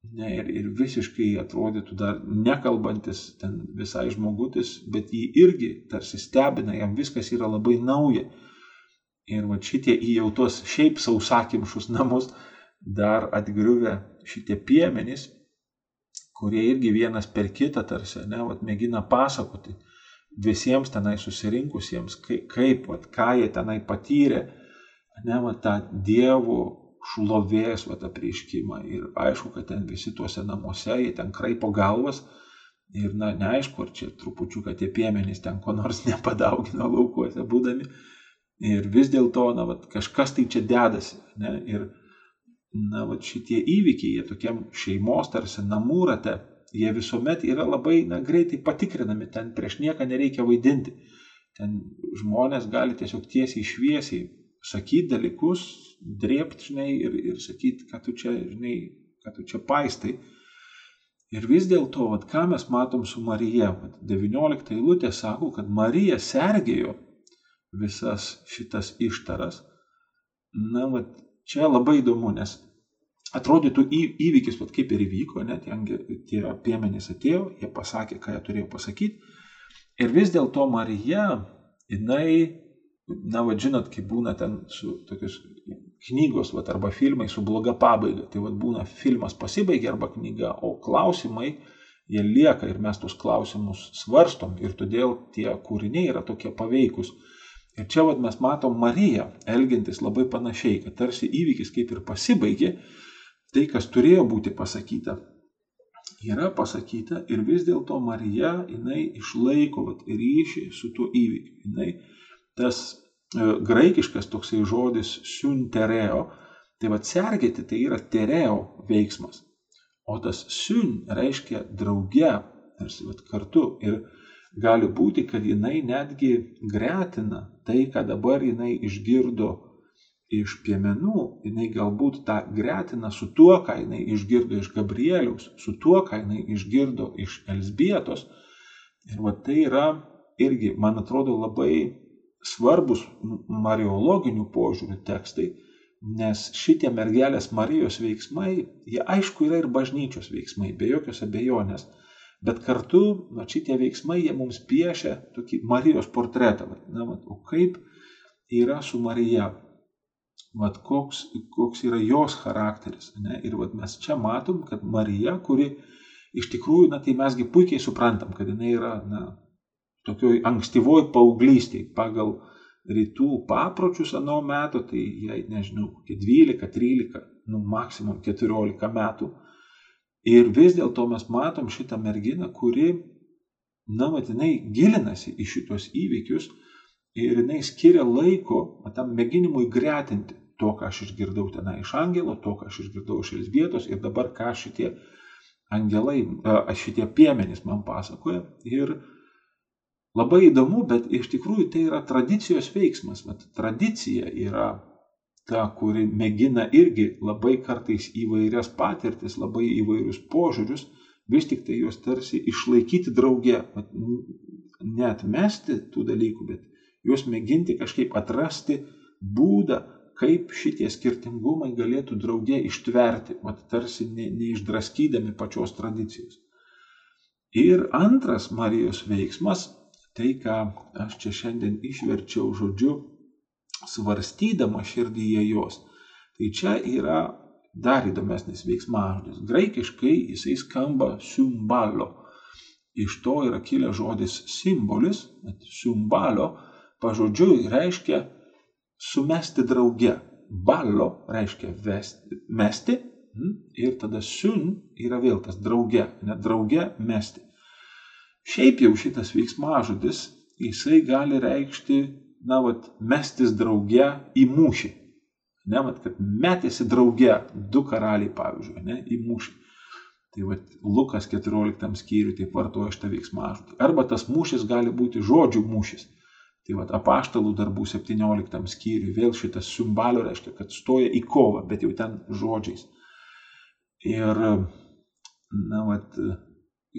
ne, 0.03 0.29
ir, 0.37 0.51
ir 0.61 0.69
visiškai 0.79 1.31
atrodytų 1.43 1.97
dar 1.99 2.21
nekalbantis 2.25 3.23
ten 3.41 3.59
visai 3.79 4.09
žmogutis, 4.15 4.79
bet 4.93 5.13
jį 5.15 5.25
irgi 5.43 5.71
tarsi 5.91 6.21
stebina, 6.21 6.77
jam 6.77 6.95
viskas 6.99 7.33
yra 7.35 7.51
labai 7.51 7.79
nauja. 7.83 8.29
Ir 9.29 9.45
va 9.49 9.59
šitie 9.61 9.93
į 9.93 10.15
jau 10.21 10.31
tuos 10.37 10.63
šiaip 10.65 11.01
sausakimšus 11.03 11.91
namus 11.93 12.31
dar 12.81 13.29
atgriuvę 13.37 13.99
šitie 14.29 14.57
piemenys, 14.57 15.27
kurie 16.39 16.63
irgi 16.71 16.93
vienas 16.95 17.27
per 17.27 17.51
kitą 17.53 17.83
tarsi, 17.87 18.23
ne, 18.31 18.41
va, 18.47 18.57
mėgina 18.63 19.03
pasakoti 19.11 19.75
visiems 20.39 20.93
tenai 20.95 21.17
susirinkusiems, 21.19 22.17
kaip, 22.23 22.45
kaip 22.53 22.87
vat, 22.89 23.09
ką 23.13 23.33
jie 23.41 23.49
tenai 23.53 23.81
patyrė, 23.85 24.45
ne, 25.27 25.41
vat, 25.43 25.59
tą 25.65 25.75
Dievo 26.07 26.88
šlovės 27.13 27.87
vat, 27.89 28.05
apriškimą. 28.09 28.83
Ir 28.89 29.07
aišku, 29.27 29.53
kad 29.55 29.69
ten 29.71 29.87
visi 29.89 30.13
tuose 30.17 30.45
namuose, 30.47 30.97
jie 31.03 31.15
ten 31.17 31.33
kraipo 31.35 31.71
galvas. 31.75 32.23
Ir, 32.97 33.13
na, 33.21 33.35
neaišku, 33.37 33.85
ar 33.85 33.93
čia 33.93 34.11
trupučiu, 34.17 34.63
kad 34.65 34.79
tie 34.81 34.89
piemenys 34.93 35.43
ten 35.45 35.61
ko 35.65 35.75
nors 35.77 36.05
nepadaugino 36.09 36.89
laukuose 36.89 37.45
būdami. 37.45 37.89
Ir 38.69 38.89
vis 38.93 39.11
dėlto, 39.13 39.51
na, 39.55 39.65
vat, 39.69 39.87
kažkas 39.93 40.35
tai 40.37 40.49
čia 40.51 40.65
dedasi. 40.67 41.21
Ne? 41.41 41.57
Ir, 41.71 41.89
na, 42.91 43.05
vat, 43.11 43.25
šitie 43.25 43.61
įvykiai, 43.61 44.17
jie 44.19 44.29
tokiam 44.29 44.65
šeimos 44.75 45.31
tarsi 45.33 45.65
namų 45.65 46.05
rate 46.13 46.39
jie 46.73 46.93
visuomet 46.93 47.45
yra 47.45 47.65
labai 47.65 48.03
na, 48.09 48.21
greitai 48.21 48.61
patikrinami, 48.65 49.29
ten 49.33 49.53
prieš 49.57 49.79
nieką 49.81 50.07
nereikia 50.09 50.45
vaidinti. 50.45 50.95
Ten 51.59 51.81
žmonės 52.21 52.69
gali 52.71 52.95
tiesiog 52.99 53.25
tiesiai 53.31 53.65
šviesiai 53.67 54.29
sakyti 54.65 55.13
dalykus, 55.13 55.63
drėpti, 56.01 56.71
žinai, 56.71 56.89
ir, 56.97 57.15
ir 57.33 57.39
sakyti, 57.43 57.87
kad 57.91 58.05
tu 58.05 58.15
čia, 58.17 58.35
žinai, 58.35 58.75
kad 59.25 59.37
tu 59.37 59.47
čia 59.47 59.61
paistai. 59.63 60.17
Ir 61.35 61.45
vis 61.49 61.67
dėlto, 61.69 62.09
ką 62.31 62.47
mes 62.49 62.65
matom 62.73 63.05
su 63.05 63.21
Marija, 63.21 63.71
vat, 63.77 63.99
19 64.01 64.73
eilutė 64.77 65.11
sako, 65.13 65.51
kad 65.59 65.69
Marija 65.69 66.17
sergėjo 66.19 66.95
visas 67.77 68.39
šitas 68.49 68.95
ištaras. 68.99 69.61
Na, 70.57 70.87
vat, 70.89 71.11
čia 71.45 71.69
labai 71.69 71.99
įdomu, 72.01 72.33
nes 72.33 72.57
atrodytų 73.37 73.85
įvykis, 73.93 74.57
vat, 74.57 74.73
kaip 74.73 74.95
ir 74.97 75.05
įvyko, 75.05 75.43
net 75.45 75.69
tie 76.31 76.41
piemenys 76.65 77.11
atėjo, 77.13 77.51
jie 77.61 77.69
pasakė, 77.69 78.17
ką 78.23 78.33
jie 78.33 78.41
turėjo 78.47 78.71
pasakyti. 78.73 79.37
Ir 80.01 80.15
vis 80.15 80.33
dėlto 80.33 80.65
Marija, 80.71 81.27
jinai, 81.93 82.68
na, 83.09 83.43
vadžinot, 83.47 83.89
kai 83.93 84.05
būna 84.05 84.35
ten 84.39 84.61
su 84.73 84.99
tokius 85.09 85.39
knygos, 86.09 86.53
vat, 86.55 86.69
arba 86.73 86.91
filmai 86.95 87.29
su 87.29 87.43
bloga 87.45 87.75
pabaiga. 87.79 88.27
Tai 88.33 88.45
vat, 88.45 88.57
būna 88.61 88.85
filmas 88.89 89.35
pasibaigia 89.39 89.93
arba 89.93 90.11
knyga, 90.13 90.53
o 90.63 90.77
klausimai, 90.85 91.55
jie 92.09 92.25
lieka 92.25 92.69
ir 92.69 92.79
mes 92.81 93.01
tuos 93.01 93.17
klausimus 93.21 93.89
svarstom 94.03 94.57
ir 94.65 94.77
todėl 94.77 95.17
tie 95.35 95.49
kūriniai 95.65 96.13
yra 96.13 96.23
tokie 96.25 96.53
paveikus. 96.57 97.13
Ir 97.79 97.87
čia 97.87 98.05
vat, 98.09 98.21
mes 98.21 98.39
matom 98.43 98.79
Mariją 98.81 99.29
elgiantis 99.47 100.01
labai 100.03 100.27
panašiai, 100.31 100.81
kad 100.85 100.97
tarsi 100.99 101.29
įvykis 101.41 101.73
kaip 101.75 101.93
ir 101.95 102.05
pasibaigė, 102.07 102.73
tai, 103.55 103.67
kas 103.71 103.87
turėjo 103.93 104.25
būti 104.29 104.53
pasakyta, 104.57 105.19
yra 106.27 106.51
pasakyta 106.55 107.23
ir 107.31 107.45
vis 107.47 107.65
dėlto 107.69 108.01
Marija, 108.03 108.65
jinai 108.69 109.05
išlaiko 109.21 109.85
vat, 109.87 110.03
ryšį 110.09 110.65
su 110.75 110.91
tuo 110.97 111.07
įvykiu. 111.15 111.55
Jinai 111.69 111.93
tas 112.59 112.79
e, 112.93 113.45
graikiškas 113.71 114.31
toksai 114.33 114.65
žodis 114.67 115.15
siuntereo, 115.37 116.27
tai 116.79 116.91
vad 116.93 117.07
sergėti 117.07 117.65
tai 117.71 117.83
yra 117.87 117.99
tereo 118.15 118.59
veiksmas. 118.91 119.43
O 120.09 120.19
tas 120.25 120.45
siun 120.53 121.03
reiškia 121.19 121.65
drauge, 121.81 122.33
tarsi 122.79 123.07
vat, 123.07 123.25
kartu. 123.31 123.65
Ir 123.85 123.99
gali 124.63 124.89
būti, 125.01 125.27
kad 125.29 125.45
jinai 125.45 125.83
netgi 125.85 126.33
gretina 126.73 127.43
tai, 127.69 127.87
ką 127.93 128.07
dabar 128.09 128.45
jinai 128.45 128.73
išgirdo 128.89 129.51
iš 130.33 130.59
piemenų, 130.65 131.25
jinai 131.45 131.69
galbūt 131.73 132.23
tą 132.29 132.39
gretina 132.57 133.11
su 133.13 133.31
tuo, 133.37 133.59
ką 133.65 133.79
jinai 133.83 134.03
išgirdo 134.15 134.59
iš 134.61 134.73
Gabrieliaus, 134.75 135.51
su 135.61 135.77
tuo, 135.83 136.03
ką 136.09 136.23
jinai 136.23 136.45
išgirdo 136.55 137.13
iš 137.25 137.43
Elsbietos. 137.49 138.27
Ir 139.09 139.23
va 139.25 139.33
tai 139.45 139.63
yra 139.65 139.87
irgi, 140.41 140.75
man 140.77 141.01
atrodo, 141.01 141.37
labai 141.45 141.73
svarbus 142.45 143.03
mariologinių 143.49 144.47
požiūrių 144.55 144.99
tekstai, 145.07 145.49
nes 146.19 146.45
šitie 146.55 146.91
mergelės 146.95 147.51
Marijos 147.53 147.99
veiksmai, 148.03 148.53
jie 148.87 149.01
aišku 149.03 149.49
yra 149.49 149.63
ir 149.63 149.71
bažnyčios 149.75 150.31
veiksmai, 150.31 150.73
be 150.79 150.93
jokios 150.93 151.23
abejonės, 151.27 151.89
bet 152.45 152.61
kartu 152.67 153.03
va, 153.35 153.47
šitie 153.51 153.79
veiksmai 153.81 154.21
jie 154.21 154.35
mums 154.37 154.61
piešia 154.71 155.17
tokį 155.35 155.63
Marijos 155.67 156.07
portretą. 156.15 156.69
Na, 156.87 157.07
va, 157.09 157.19
o 157.27 157.41
kaip 157.51 157.81
yra 158.55 158.79
su 158.83 159.01
Marija, 159.03 159.51
vat 160.59 160.79
koks, 160.87 161.25
koks 161.55 161.83
yra 161.89 161.99
jos 162.03 162.39
charakteris. 162.45 163.13
Ne? 163.19 163.41
Ir 163.45 163.59
vat 163.59 163.75
mes 163.75 163.99
čia 164.03 164.17
matom, 164.17 164.63
kad 164.69 164.87
Marija, 164.87 165.35
kuri 165.43 165.73
iš 166.39 166.51
tikrųjų, 166.55 166.89
na 166.93 167.03
tai 167.03 167.17
mesgi 167.19 167.49
puikiai 167.53 167.83
suprantam, 167.83 168.33
kad 168.37 168.49
jinai 168.49 168.73
yra, 168.77 168.95
na, 169.09 169.25
tokioj 170.09 170.41
ankstyvoj 170.49 171.09
paauglystėj 171.15 171.91
pagal 171.97 172.39
rytų 172.89 173.43
papročius 173.49 174.15
anu 174.17 174.39
metu, 174.45 174.83
tai 174.89 175.03
jai, 175.29 175.43
nežinau, 175.53 175.91
kokie 175.99 176.17
12, 176.21 176.71
13, 176.75 177.27
nu, 177.53 177.61
maksimum 177.75 178.23
14 178.25 178.91
metų. 178.95 179.29
Ir 180.29 180.51
vis 180.57 180.75
dėlto 180.77 181.07
mes 181.09 181.29
matom 181.33 181.69
šitą 181.73 181.99
merginą, 182.01 182.49
kuri, 182.53 182.89
na, 183.89 184.09
matinai, 184.13 184.55
gilinasi 184.75 185.35
į 185.37 185.47
šitos 185.53 185.91
įvykius 185.97 186.49
ir 187.19 187.41
jinai 187.43 187.61
skiria 187.65 188.05
laiko 188.05 188.83
tam 188.97 189.15
mėginimui 189.17 189.69
gretinti 189.73 190.37
to, 190.59 190.73
ką 190.79 190.89
aš 190.91 191.05
išgirdau 191.07 191.49
tenai 191.55 191.79
iš 191.83 191.95
angelo, 191.99 192.35
to, 192.43 192.57
ką 192.59 192.69
aš 192.69 192.83
išgirdau 192.85 193.21
iš 193.23 193.33
Elsbietos 193.39 193.87
ir 193.89 194.03
dabar 194.03 194.33
ką 194.37 194.53
šitie 194.59 194.91
angelai, 195.75 196.23
šitie 196.83 197.07
piemenys 197.15 197.65
man 197.69 197.85
pasakoja. 197.87 198.43
Ir 198.67 198.97
labai 200.17 200.49
įdomu, 200.49 200.85
bet 200.89 201.09
iš 201.13 201.29
tikrųjų 201.35 201.69
tai 201.73 201.87
yra 201.89 202.03
tradicijos 202.07 202.71
veiksmas. 202.75 203.25
Bet 203.27 203.45
tradicija 203.57 204.31
yra 204.33 204.69
ta, 205.49 205.67
kuri 205.79 206.05
mėgina 206.07 206.69
irgi 206.73 207.11
labai 207.25 207.59
kartais 207.65 208.11
įvairias 208.15 208.71
patirtis, 208.79 209.39
labai 209.41 209.67
įvairius 209.81 210.21
požiūrius, 210.33 210.87
vis 211.29 211.49
tik 211.49 211.65
tai 211.67 211.81
juos 211.83 212.01
tarsi 212.05 212.41
išlaikyti 212.53 213.13
drauge, 213.17 213.63
neatmesti 214.81 215.79
tų 215.93 216.05
dalykų, 216.13 216.49
bet 216.49 216.67
juos 217.05 217.25
mėginti 217.27 217.79
kažkaip 217.81 218.17
atrasti 218.17 218.83
būdą, 219.21 219.81
kaip 220.19 220.53
šitie 220.61 220.89
skirtingumai 220.91 221.73
galėtų 221.79 222.19
draugė 222.19 222.59
ištverti, 222.67 223.39
mat 223.45 223.63
tarsi 223.71 224.09
ne, 224.11 224.29
neišdraskydami 224.35 225.35
pačios 225.39 225.77
tradicijos. 225.79 226.41
Ir 227.55 227.87
antras 227.97 228.51
Marijos 228.53 229.05
veiksmas, 229.09 229.69
tai 230.19 230.35
ką 230.43 230.57
aš 231.05 231.19
čia 231.23 231.35
šiandien 231.41 231.79
išverčiau 231.87 232.51
žodžiu, 232.61 232.95
svarstydama 233.87 234.83
širdyje 234.85 235.45
jos, 235.49 235.79
tai 236.37 236.51
čia 236.51 236.75
yra 236.83 237.21
dar 237.75 238.07
įdomesnis 238.11 238.65
veiksmažodis. 238.67 239.43
Graikiškai 239.47 240.15
jisai 240.33 240.57
skamba 240.59 241.17
simbalo. 241.23 242.15
Iš 242.99 243.21
to 243.23 243.37
yra 243.47 243.61
kilęs 243.63 243.95
žodis 243.95 244.41
simbolis, 244.51 245.29
simbalo 245.71 246.57
pažodžiui 247.01 247.69
reiškia 247.71 248.25
sumesti 249.13 249.63
drauge. 249.63 250.17
Ballo 250.49 251.27
reiškia 251.29 251.75
vesti, 251.85 252.39
mesti 252.49 252.95
hm, 253.37 253.51
ir 253.77 253.99
tada 254.01 254.23
siun 254.25 254.71
yra 254.97 255.19
vėl 255.21 255.43
tas 255.45 255.59
drauge, 255.61 256.07
net 256.25 256.41
drauge 256.41 256.89
mesti. 256.99 257.43
Šiaip 258.49 258.81
jau 258.81 258.95
šitas 258.97 259.35
veiksmažodis, 259.37 260.23
jisai 260.63 261.03
gali 261.05 261.41
reikšti, 261.43 261.99
na, 262.49 262.63
vat, 262.65 262.89
mestis 263.01 263.53
drauge 263.59 264.09
į 264.39 264.47
mūšį. 264.49 264.91
Ne, 265.69 265.83
vat, 265.85 265.99
kad 266.05 266.21
metėsi 266.45 266.87
drauge 266.89 267.35
du 267.73 267.83
karaliai, 267.85 268.31
pavyzdžiui, 268.33 268.85
ne, 268.87 269.01
į 269.05 269.19
mūšį. 269.27 269.53
Tai 270.35 270.47
vat, 270.49 270.65
Lukas 270.97 271.29
14 271.29 271.99
skyriui 272.01 272.37
taip 272.39 272.55
vartoja 272.57 272.95
šitą 272.95 273.11
veiksmažodį. 273.13 273.77
Arba 273.85 274.07
tas 274.09 274.29
mūšis 274.33 274.65
gali 274.71 274.95
būti 274.95 275.25
žodžių 275.25 275.65
mūšis. 275.69 276.07
Tai 276.69 276.77
vad 276.77 276.91
apaštalų 276.97 277.55
darbų 277.57 277.87
17 277.89 278.73
skyriui 278.73 279.15
vėl 279.17 279.33
šitas 279.37 279.69
simbalio 279.73 280.25
reiškia, 280.27 280.53
kad 280.57 280.73
stoja 280.73 281.09
į 281.17 281.23
kovą, 281.25 281.63
bet 281.69 281.85
jau 281.85 281.95
ten 281.97 282.19
žodžiais. 282.29 282.85
Ir, 284.09 284.41
na, 285.53 285.81
vat, 285.89 286.19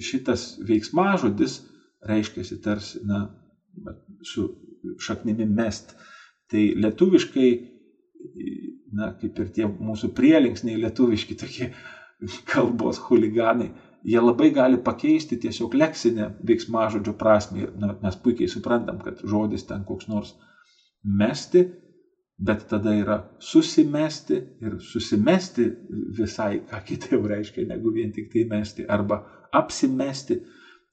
šitas 0.04 0.54
veiksmažodis 0.68 1.60
reiškia 2.08 2.60
tarsi, 2.64 3.02
na, 3.04 3.26
su 4.24 4.48
šaknimi 5.00 5.46
mest. 5.46 5.96
Tai 6.50 6.62
lietuviškai, 6.84 7.50
na, 8.98 9.12
kaip 9.20 9.40
ir 9.40 9.52
tie 9.54 9.68
mūsų 9.70 10.12
prielinksniai 10.18 10.80
lietuviški 10.82 11.38
tokie 11.40 11.70
kalbos 12.50 13.00
huliganai, 13.08 13.70
jie 14.04 14.22
labai 14.22 14.50
gali 14.56 14.80
pakeisti 14.84 15.38
tiesiog 15.40 15.76
leksinę 15.76 16.30
veiksmažodžio 16.48 17.14
prasme. 17.20 17.68
Na, 17.80 17.94
mes 18.02 18.18
puikiai 18.24 18.50
suprantam, 18.52 19.02
kad 19.04 19.22
žodis 19.28 19.68
ten 19.70 19.86
koks 19.88 20.10
nors 20.12 20.34
mesti, 21.04 21.68
bet 22.40 22.64
tada 22.70 22.94
yra 22.96 23.18
susimesti 23.40 24.40
ir 24.64 24.78
susimesti 24.80 25.68
visai 26.18 26.62
ką 26.70 26.80
jau 27.12 27.22
reiškia, 27.28 27.68
negu 27.68 27.92
vien 27.92 28.12
tik 28.16 28.32
tai 28.32 28.46
mesti, 28.48 28.88
arba 28.88 29.24
apsimesti. 29.52 30.42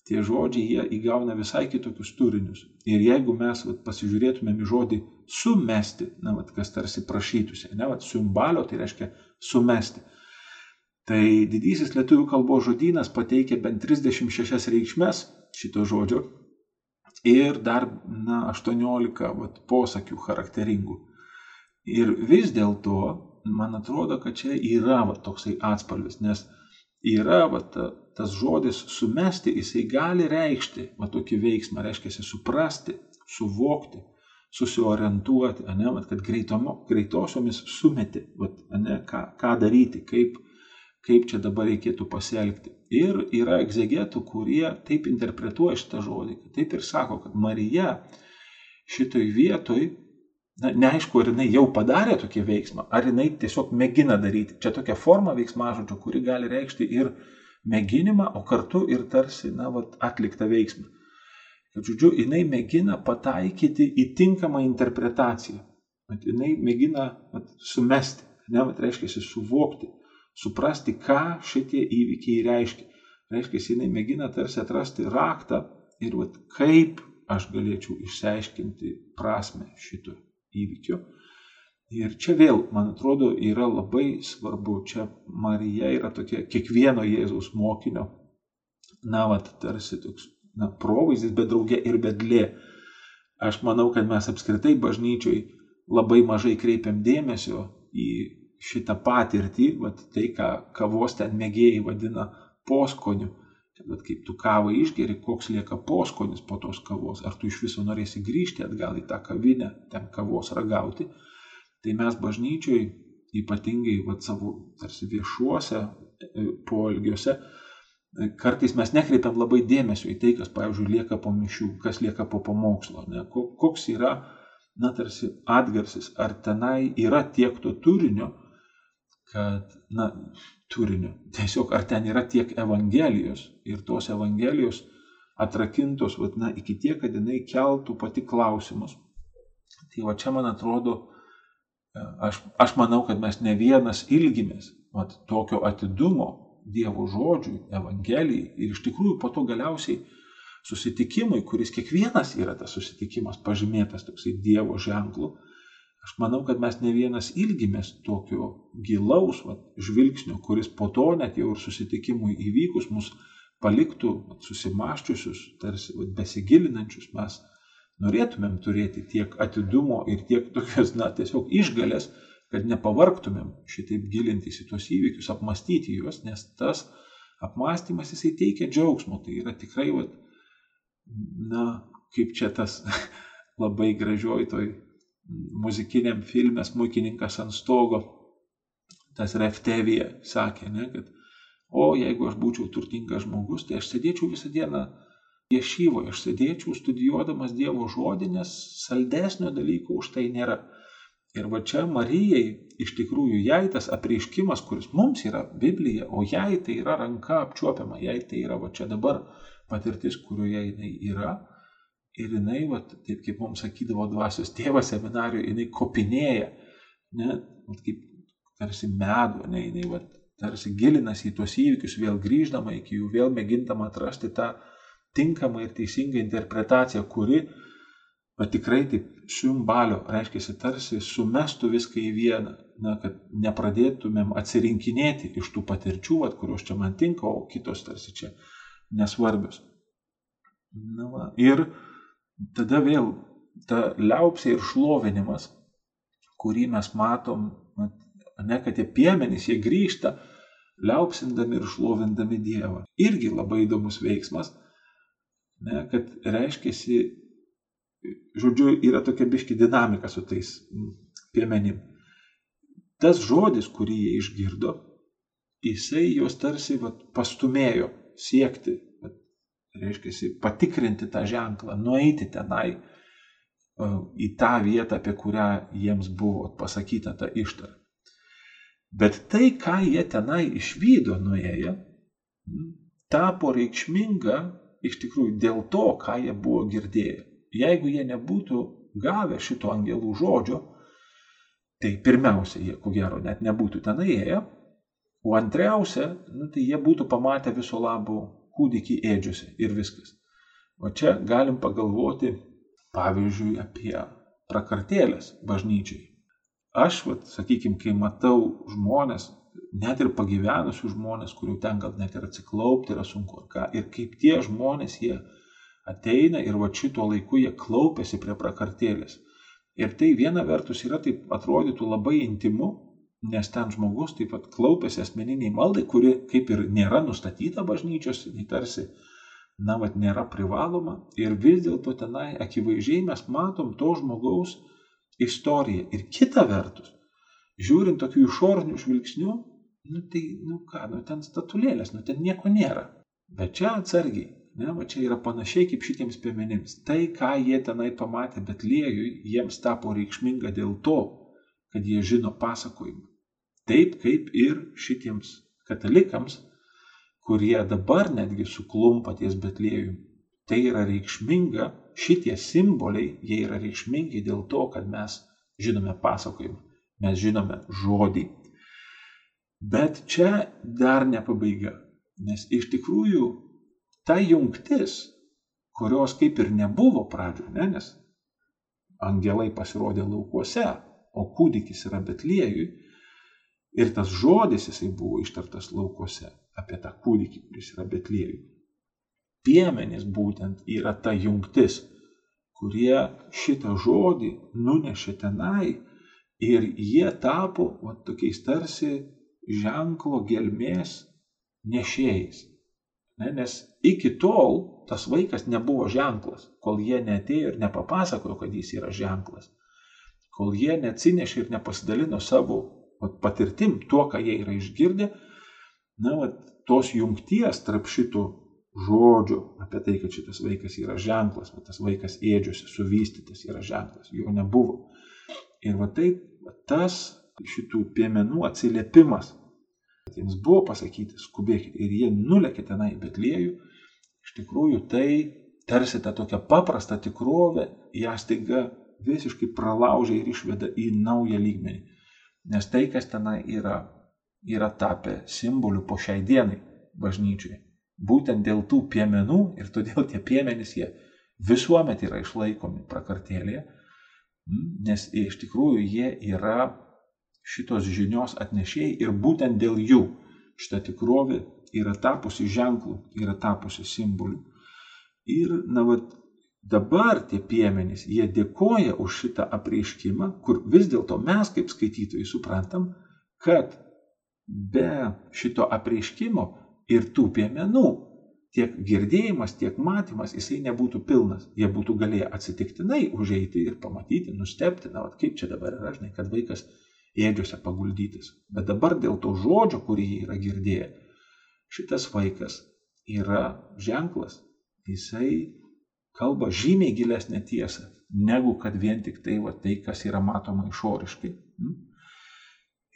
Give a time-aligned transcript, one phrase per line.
[0.07, 2.61] tie žodžiai jie įgauna visai kitokius turinius.
[2.87, 8.07] Ir jeigu mes vat, pasižiūrėtumėm į žodį sumesti, na, vat, kas tarsi prašytųsi, ne, vat,
[8.07, 9.09] sumbalio, tai reiškia
[9.43, 10.05] sumesti.
[11.11, 15.25] Tai didysis lietuvių kalbos žodynas pateikia bent 36 reikšmes
[15.59, 16.23] šito žodžio
[17.27, 21.01] ir dar, na, 18 vat, posakių charakteringų.
[21.87, 22.99] Ir vis dėlto,
[23.46, 26.42] man atrodo, kad čia yra vat, toksai atspalvis, nes
[27.07, 27.77] yra vat,
[28.16, 32.96] tas žodis sumesti, jisai gali reikšti va tokį veiksmą, reiškia suprasti,
[33.37, 34.01] suvokti,
[34.57, 40.40] susiorientuoti, ne, vat, kad greitomo, greitosiomis sumeti, vat, ne, ką, ką daryti, kaip,
[41.07, 42.72] kaip čia dabar reikėtų pasielgti.
[42.96, 47.92] Ir yra egzegetų, kurie taip interpretuoja šitą žodį, taip ir sako, kad Marija
[48.90, 49.87] šitoj vietoj
[50.62, 54.57] na, neaišku, ar jinai jau padarė tokį veiksmą, ar jinai tiesiog mėgina daryti.
[54.62, 57.12] Čia tokia forma veiksmažodžio, kuri gali reikšti ir
[57.69, 60.87] mėginimą, o kartu ir tarsi, na, vat, atliktą veiksmą.
[61.77, 65.61] Žodžiu, jinai mėgina pataikyti į tinkamą interpretaciją.
[66.09, 69.90] Vat, jinai mėgina vat, sumesti, ne, vat, reiškia, suvokti,
[70.37, 72.88] suprasti, ką šitie įvykiai reiškia.
[73.35, 75.66] Reiškia, jinai mėgina tarsi atrasti raktą
[76.01, 80.14] ir vat, kaip aš galėčiau išsiaiškinti prasme šito
[80.62, 81.01] įvykio.
[81.97, 88.09] Ir čia vėl, man atrodo, yra labai svarbu, čia Marija yra tokia kiekvieno Jėzaus mokinio,
[89.07, 90.27] na, vat, tarsi toks,
[90.59, 92.49] na, provaizdis, bet draugė ir bedlė.
[93.47, 95.45] Aš manau, kad mes apskritai bažnyčioj
[95.92, 98.09] labai mažai kreipiam dėmesio į
[98.66, 102.31] šitą patirtį, vat, tai, ką kavos ten mėgėjai vadina
[102.66, 103.31] poskoniu.
[103.85, 107.85] Bet kaip tu kavą išgeri, koks lieka poskonis po tos kavos, ar tu iš viso
[107.85, 111.11] norėsi grįžti atgal į tą kavinę, ten kavos ragauti,
[111.85, 112.87] tai mes bažnyčioj
[113.43, 120.33] ypatingai vat, savo tarsi viešuose e, poelgiuose e, kartais mes nekreipiam labai dėmesio į tai,
[120.41, 123.27] kas, pavyzdžiui, lieka po mišių, kas lieka po pamokslo, ne?
[123.35, 124.15] koks yra,
[124.81, 128.33] na, tarsi atgarsis, ar tenai yra tiek to turinio,
[129.33, 130.11] kad, na,
[130.73, 131.15] turinio.
[131.35, 134.83] Tiesiog ar ten yra tiek Evangelijos ir tos Evangelijos
[135.37, 138.97] atrakintos, vadina, iki tiek, kad jinai keltų pati klausimus.
[139.93, 140.97] Tai va čia man atrodo,
[141.93, 146.33] e, aš, aš manau, kad mes ne vienas ilgimės vat, tokio atidumo
[146.67, 150.01] Dievo žodžiui, Evangelijai ir iš tikrųjų po to galiausiai
[150.67, 155.37] susitikimui, kuris kiekvienas yra tas susitikimas pažymėtas toksai Dievo ženklu,
[156.07, 158.49] Aš manau, kad mes ne vienas ilgimės tokio
[158.88, 163.09] gilaus vat, žvilgsnio, kuris po to net jau ir susitikimui įvykus mus
[163.64, 167.09] paliktų vat, susimaščiusius, tarsi vat, besigilinančius.
[167.16, 167.40] Mes
[168.07, 172.07] norėtumėm turėti tiek atidumo ir tiek tokios, na, tiesiog išgalės,
[172.55, 176.87] kad nepavarktumėm šitaip gilintis į tuos įvykius, apmastyti juos, nes tas
[177.42, 179.25] apmąstymas jisai teikia džiaugsmo.
[179.27, 180.14] Tai yra tikrai, vat,
[181.51, 181.69] na,
[182.14, 182.85] kaip čia tas
[183.62, 184.75] labai gražioj toj
[185.29, 188.03] muzikiniam filme Smuikininkas ant stogo,
[189.17, 191.11] tas Reftevija sakė, ne, kad
[191.71, 194.85] o jeigu aš būčiau turtingas žmogus, tai aš sėdėčiau visą dieną
[195.53, 198.53] viešyvoje, aš sėdėčiau studijuodamas Dievo žodį, nes
[198.87, 200.61] saldesnio dalyko už tai nėra.
[201.37, 202.45] Ir va čia Marijai
[202.81, 207.99] iš tikrųjų jai tas apreiškimas, kuris mums yra Biblija, o jai tai yra ranka apčiuopiama,
[208.01, 209.21] jai tai yra va čia dabar
[209.69, 211.35] patirtis, kurioje jinai yra,
[212.17, 216.47] Ir jinai, vat, taip kaip mums sakydavo dvasios tėvas seminarijoje, jinai kopinėja,
[217.21, 217.35] ne,
[217.69, 218.01] vat, kaip
[218.57, 220.07] tarsi medų, ne, jinai vat,
[220.41, 224.55] tarsi gilinasi į tuos įvykius, vėl grįždama iki jų, vėl mėgindama atrasti tą
[225.17, 227.43] tinkamą ir teisingą interpretaciją, kuri
[228.37, 232.53] va, tikrai taip šimbalio, reiškia, tarsi sumestų viską į vieną,
[232.85, 238.15] na, kad nepradėtumėm atsirinkinėti iš tų patirčių, vat, kurios čia man tinka, o kitos tarsi
[238.17, 238.33] čia
[238.97, 239.63] nesvarbios.
[240.77, 241.65] Na, va, ir
[242.57, 243.12] tada vėl
[243.68, 245.49] ta liaupsė ir šlovinimas,
[246.40, 247.51] kurį mes matom,
[248.46, 250.16] ne kad tie piemenys, jie grįžta,
[250.85, 252.85] liaupsindami ir šlovindami Dievą.
[253.01, 254.53] Irgi labai įdomus veiksmas,
[255.64, 256.99] ne, kad reiškiasi,
[258.37, 260.53] žodžiu, yra tokia biški dinamika su tais
[261.33, 261.81] piemenim.
[263.01, 264.75] Tas žodis, kurį jie išgirdo,
[265.64, 268.77] jisai juos tarsi vat, pastumėjo siekti
[269.81, 272.79] reiškia, patikrinti tą ženklą, nueiti tenai e,
[274.27, 277.75] į tą vietą, apie kurią jiems buvo pasakyta ta ištara.
[278.97, 281.75] Bet tai, ką jie tenai išvydo nuėję,
[283.12, 284.39] tapo reikšminga
[284.87, 287.25] iš tikrųjų dėl to, ką jie buvo girdėję.
[287.57, 288.62] Jeigu jie nebūtų
[289.03, 290.61] gavę šito angelų žodžio,
[291.83, 294.41] tai pirmiausia, jie ko gero net nebūtų tenai ėję,
[295.27, 298.21] o antriausia, nu, tai jie būtų pamatę viso labo
[298.57, 300.14] kūdikį ėdžiuose ir viskas.
[300.81, 302.35] O čia galim pagalvoti,
[302.97, 303.97] pavyzdžiui, apie
[304.51, 306.05] prakartėlės bažnyčiai.
[306.77, 309.31] Aš, vat, sakykime, kai matau žmonės,
[309.81, 313.88] net ir pagyvenusių žmonės, kurių ten gal net ir atsiklaupti yra sunku ar ką, ir
[313.95, 315.16] kaip tie žmonės jie
[315.88, 319.16] ateina ir va šito laiku jie klaupiasi prie prakartėlės.
[319.81, 322.71] Ir tai viena vertus yra taip atrodytų labai intimu,
[323.33, 328.47] nes ten žmogus taip pat klaupėsi asmeniniai maldai, kuri kaip ir nėra nustatyta bažnyčios, tai
[328.51, 328.87] tarsi,
[329.59, 330.99] na, vad nėra privaloma.
[331.21, 334.57] Ir vis dėlto tenai akivaizdžiai mes matom to žmogaus
[335.29, 335.89] istoriją.
[335.97, 336.93] Ir kita vertus,
[337.69, 339.37] žiūrint tokių išorinių žvilgsnių,
[339.93, 342.89] nu tai, nu ką, nu ten statulėlės, nu ten nieko nėra.
[343.39, 344.29] Bet čia atsargiai,
[344.61, 346.81] ne, va čia yra panašiai kaip šitiems piemenims.
[346.87, 350.99] Tai, ką jie tenai pamatė Betliejui, jiems tapo reikšminga dėl to,
[351.75, 353.05] kad jie žino pasakojimą.
[353.67, 355.33] Taip kaip ir šitiems
[355.67, 356.39] katalikams,
[357.27, 359.97] kurie dabar netgi suklumpa ties Betliejui.
[360.47, 365.19] Tai yra reikšminga, šitie simboliai, jie yra reikšmingi dėl to, kad mes
[365.59, 366.61] žinome pasakojimą,
[367.03, 368.29] mes žinome žodį.
[369.59, 371.73] Bet čia dar ne pabaiga,
[372.23, 373.27] nes iš tikrųjų
[374.07, 374.99] ta jungtis,
[375.77, 377.91] kurios kaip ir nebuvo pradžioje, ne, nes
[379.03, 380.67] angelai pasirodė laukuose,
[381.17, 382.69] o kūdikis yra Betliejui.
[383.77, 388.39] Ir tas žodis jisai buvo ištartas laukuose apie tą kūdikį, kuris yra Betliejui.
[389.45, 391.83] Piemenys būtent yra ta jungtis,
[392.57, 393.03] kurie
[393.43, 394.31] šitą žodį
[394.69, 395.75] nunešė tenai
[396.51, 398.93] ir jie tapo va, tokiais tarsi
[399.61, 400.97] ženklo gelmės
[401.75, 402.41] nešėjais.
[403.21, 404.59] Ne, nes iki tol
[404.89, 409.51] tas vaikas nebuvo ženklas, kol jie netėjo ir nepapasakojo, kad jis yra ženklas
[410.37, 412.59] kol jie neatsinešė ir nepasidalino savo
[413.03, 415.11] vat, patirtim, tuo, ką jie yra išgirdę,
[416.05, 418.25] na, vat, tos jungties tarp šitų
[418.87, 424.11] žodžių apie tai, kad šitas vaikas yra ženklas, va, tas vaikas ėdžiuose suvystytas yra ženklas,
[424.13, 424.93] jo nebuvo.
[425.65, 426.13] Ir va tai,
[426.69, 429.33] tas šitų piemenų atsiliepimas,
[430.17, 433.57] jiems buvo pasakyti, skubėkite ir jie nulekė tenai Betliejų,
[434.27, 435.09] iš tikrųjų tai
[435.69, 438.69] tarsi ta tokia paprasta tikrovė, ją staiga
[439.07, 441.83] visiškai pralaužia ir išveda į naują lygmenį.
[442.53, 443.81] Nes tai, kas tenai yra,
[444.47, 446.61] yra tapę simboliu po šiai dienai
[447.01, 447.59] bažnyčiai.
[447.97, 450.91] Būtent dėl tų piemenų ir todėl tie piemenys jie
[451.49, 453.65] visuomet yra išlaikomi prakartėlėje,
[454.87, 456.71] nes iš tikrųjų jie yra
[457.47, 460.03] šitos žinios atnešėjai ir būtent dėl jų
[460.61, 461.41] šita tikrovė
[461.77, 464.41] yra tapusi ženklų, yra tapusi simboliu.
[465.27, 466.05] Ir, na, vat,
[466.67, 472.89] Dabar tie piemenys, jie dėkoja už šitą apreiškimą, kur vis dėlto mes kaip skaitytojai suprantam,
[473.43, 473.77] kad
[474.47, 476.47] be šito apreiškimo
[476.91, 477.87] ir tų piemenų
[478.57, 481.45] tiek girdėjimas, tiek matymas, jisai nebūtų pilnas.
[481.61, 486.31] Jie būtų galėję atsitiktinai užeiti ir pamatyti, nustepti, na, kaip čia dabar yra, žinai, kad
[486.33, 486.65] vaikas
[487.17, 488.33] ėdžiuose paguldytas.
[488.49, 490.89] Bet dabar dėl to žodžio, kurį jie yra girdėję,
[491.77, 492.63] šitas vaikas
[493.07, 493.45] yra
[493.77, 494.41] ženklas,
[494.89, 495.31] jisai
[496.17, 497.91] kalba žymiai gilesnę tiesą,
[498.29, 501.33] negu kad vien tik tai, va, tai kas yra matoma išoriškai.
[501.61, 501.75] Hm?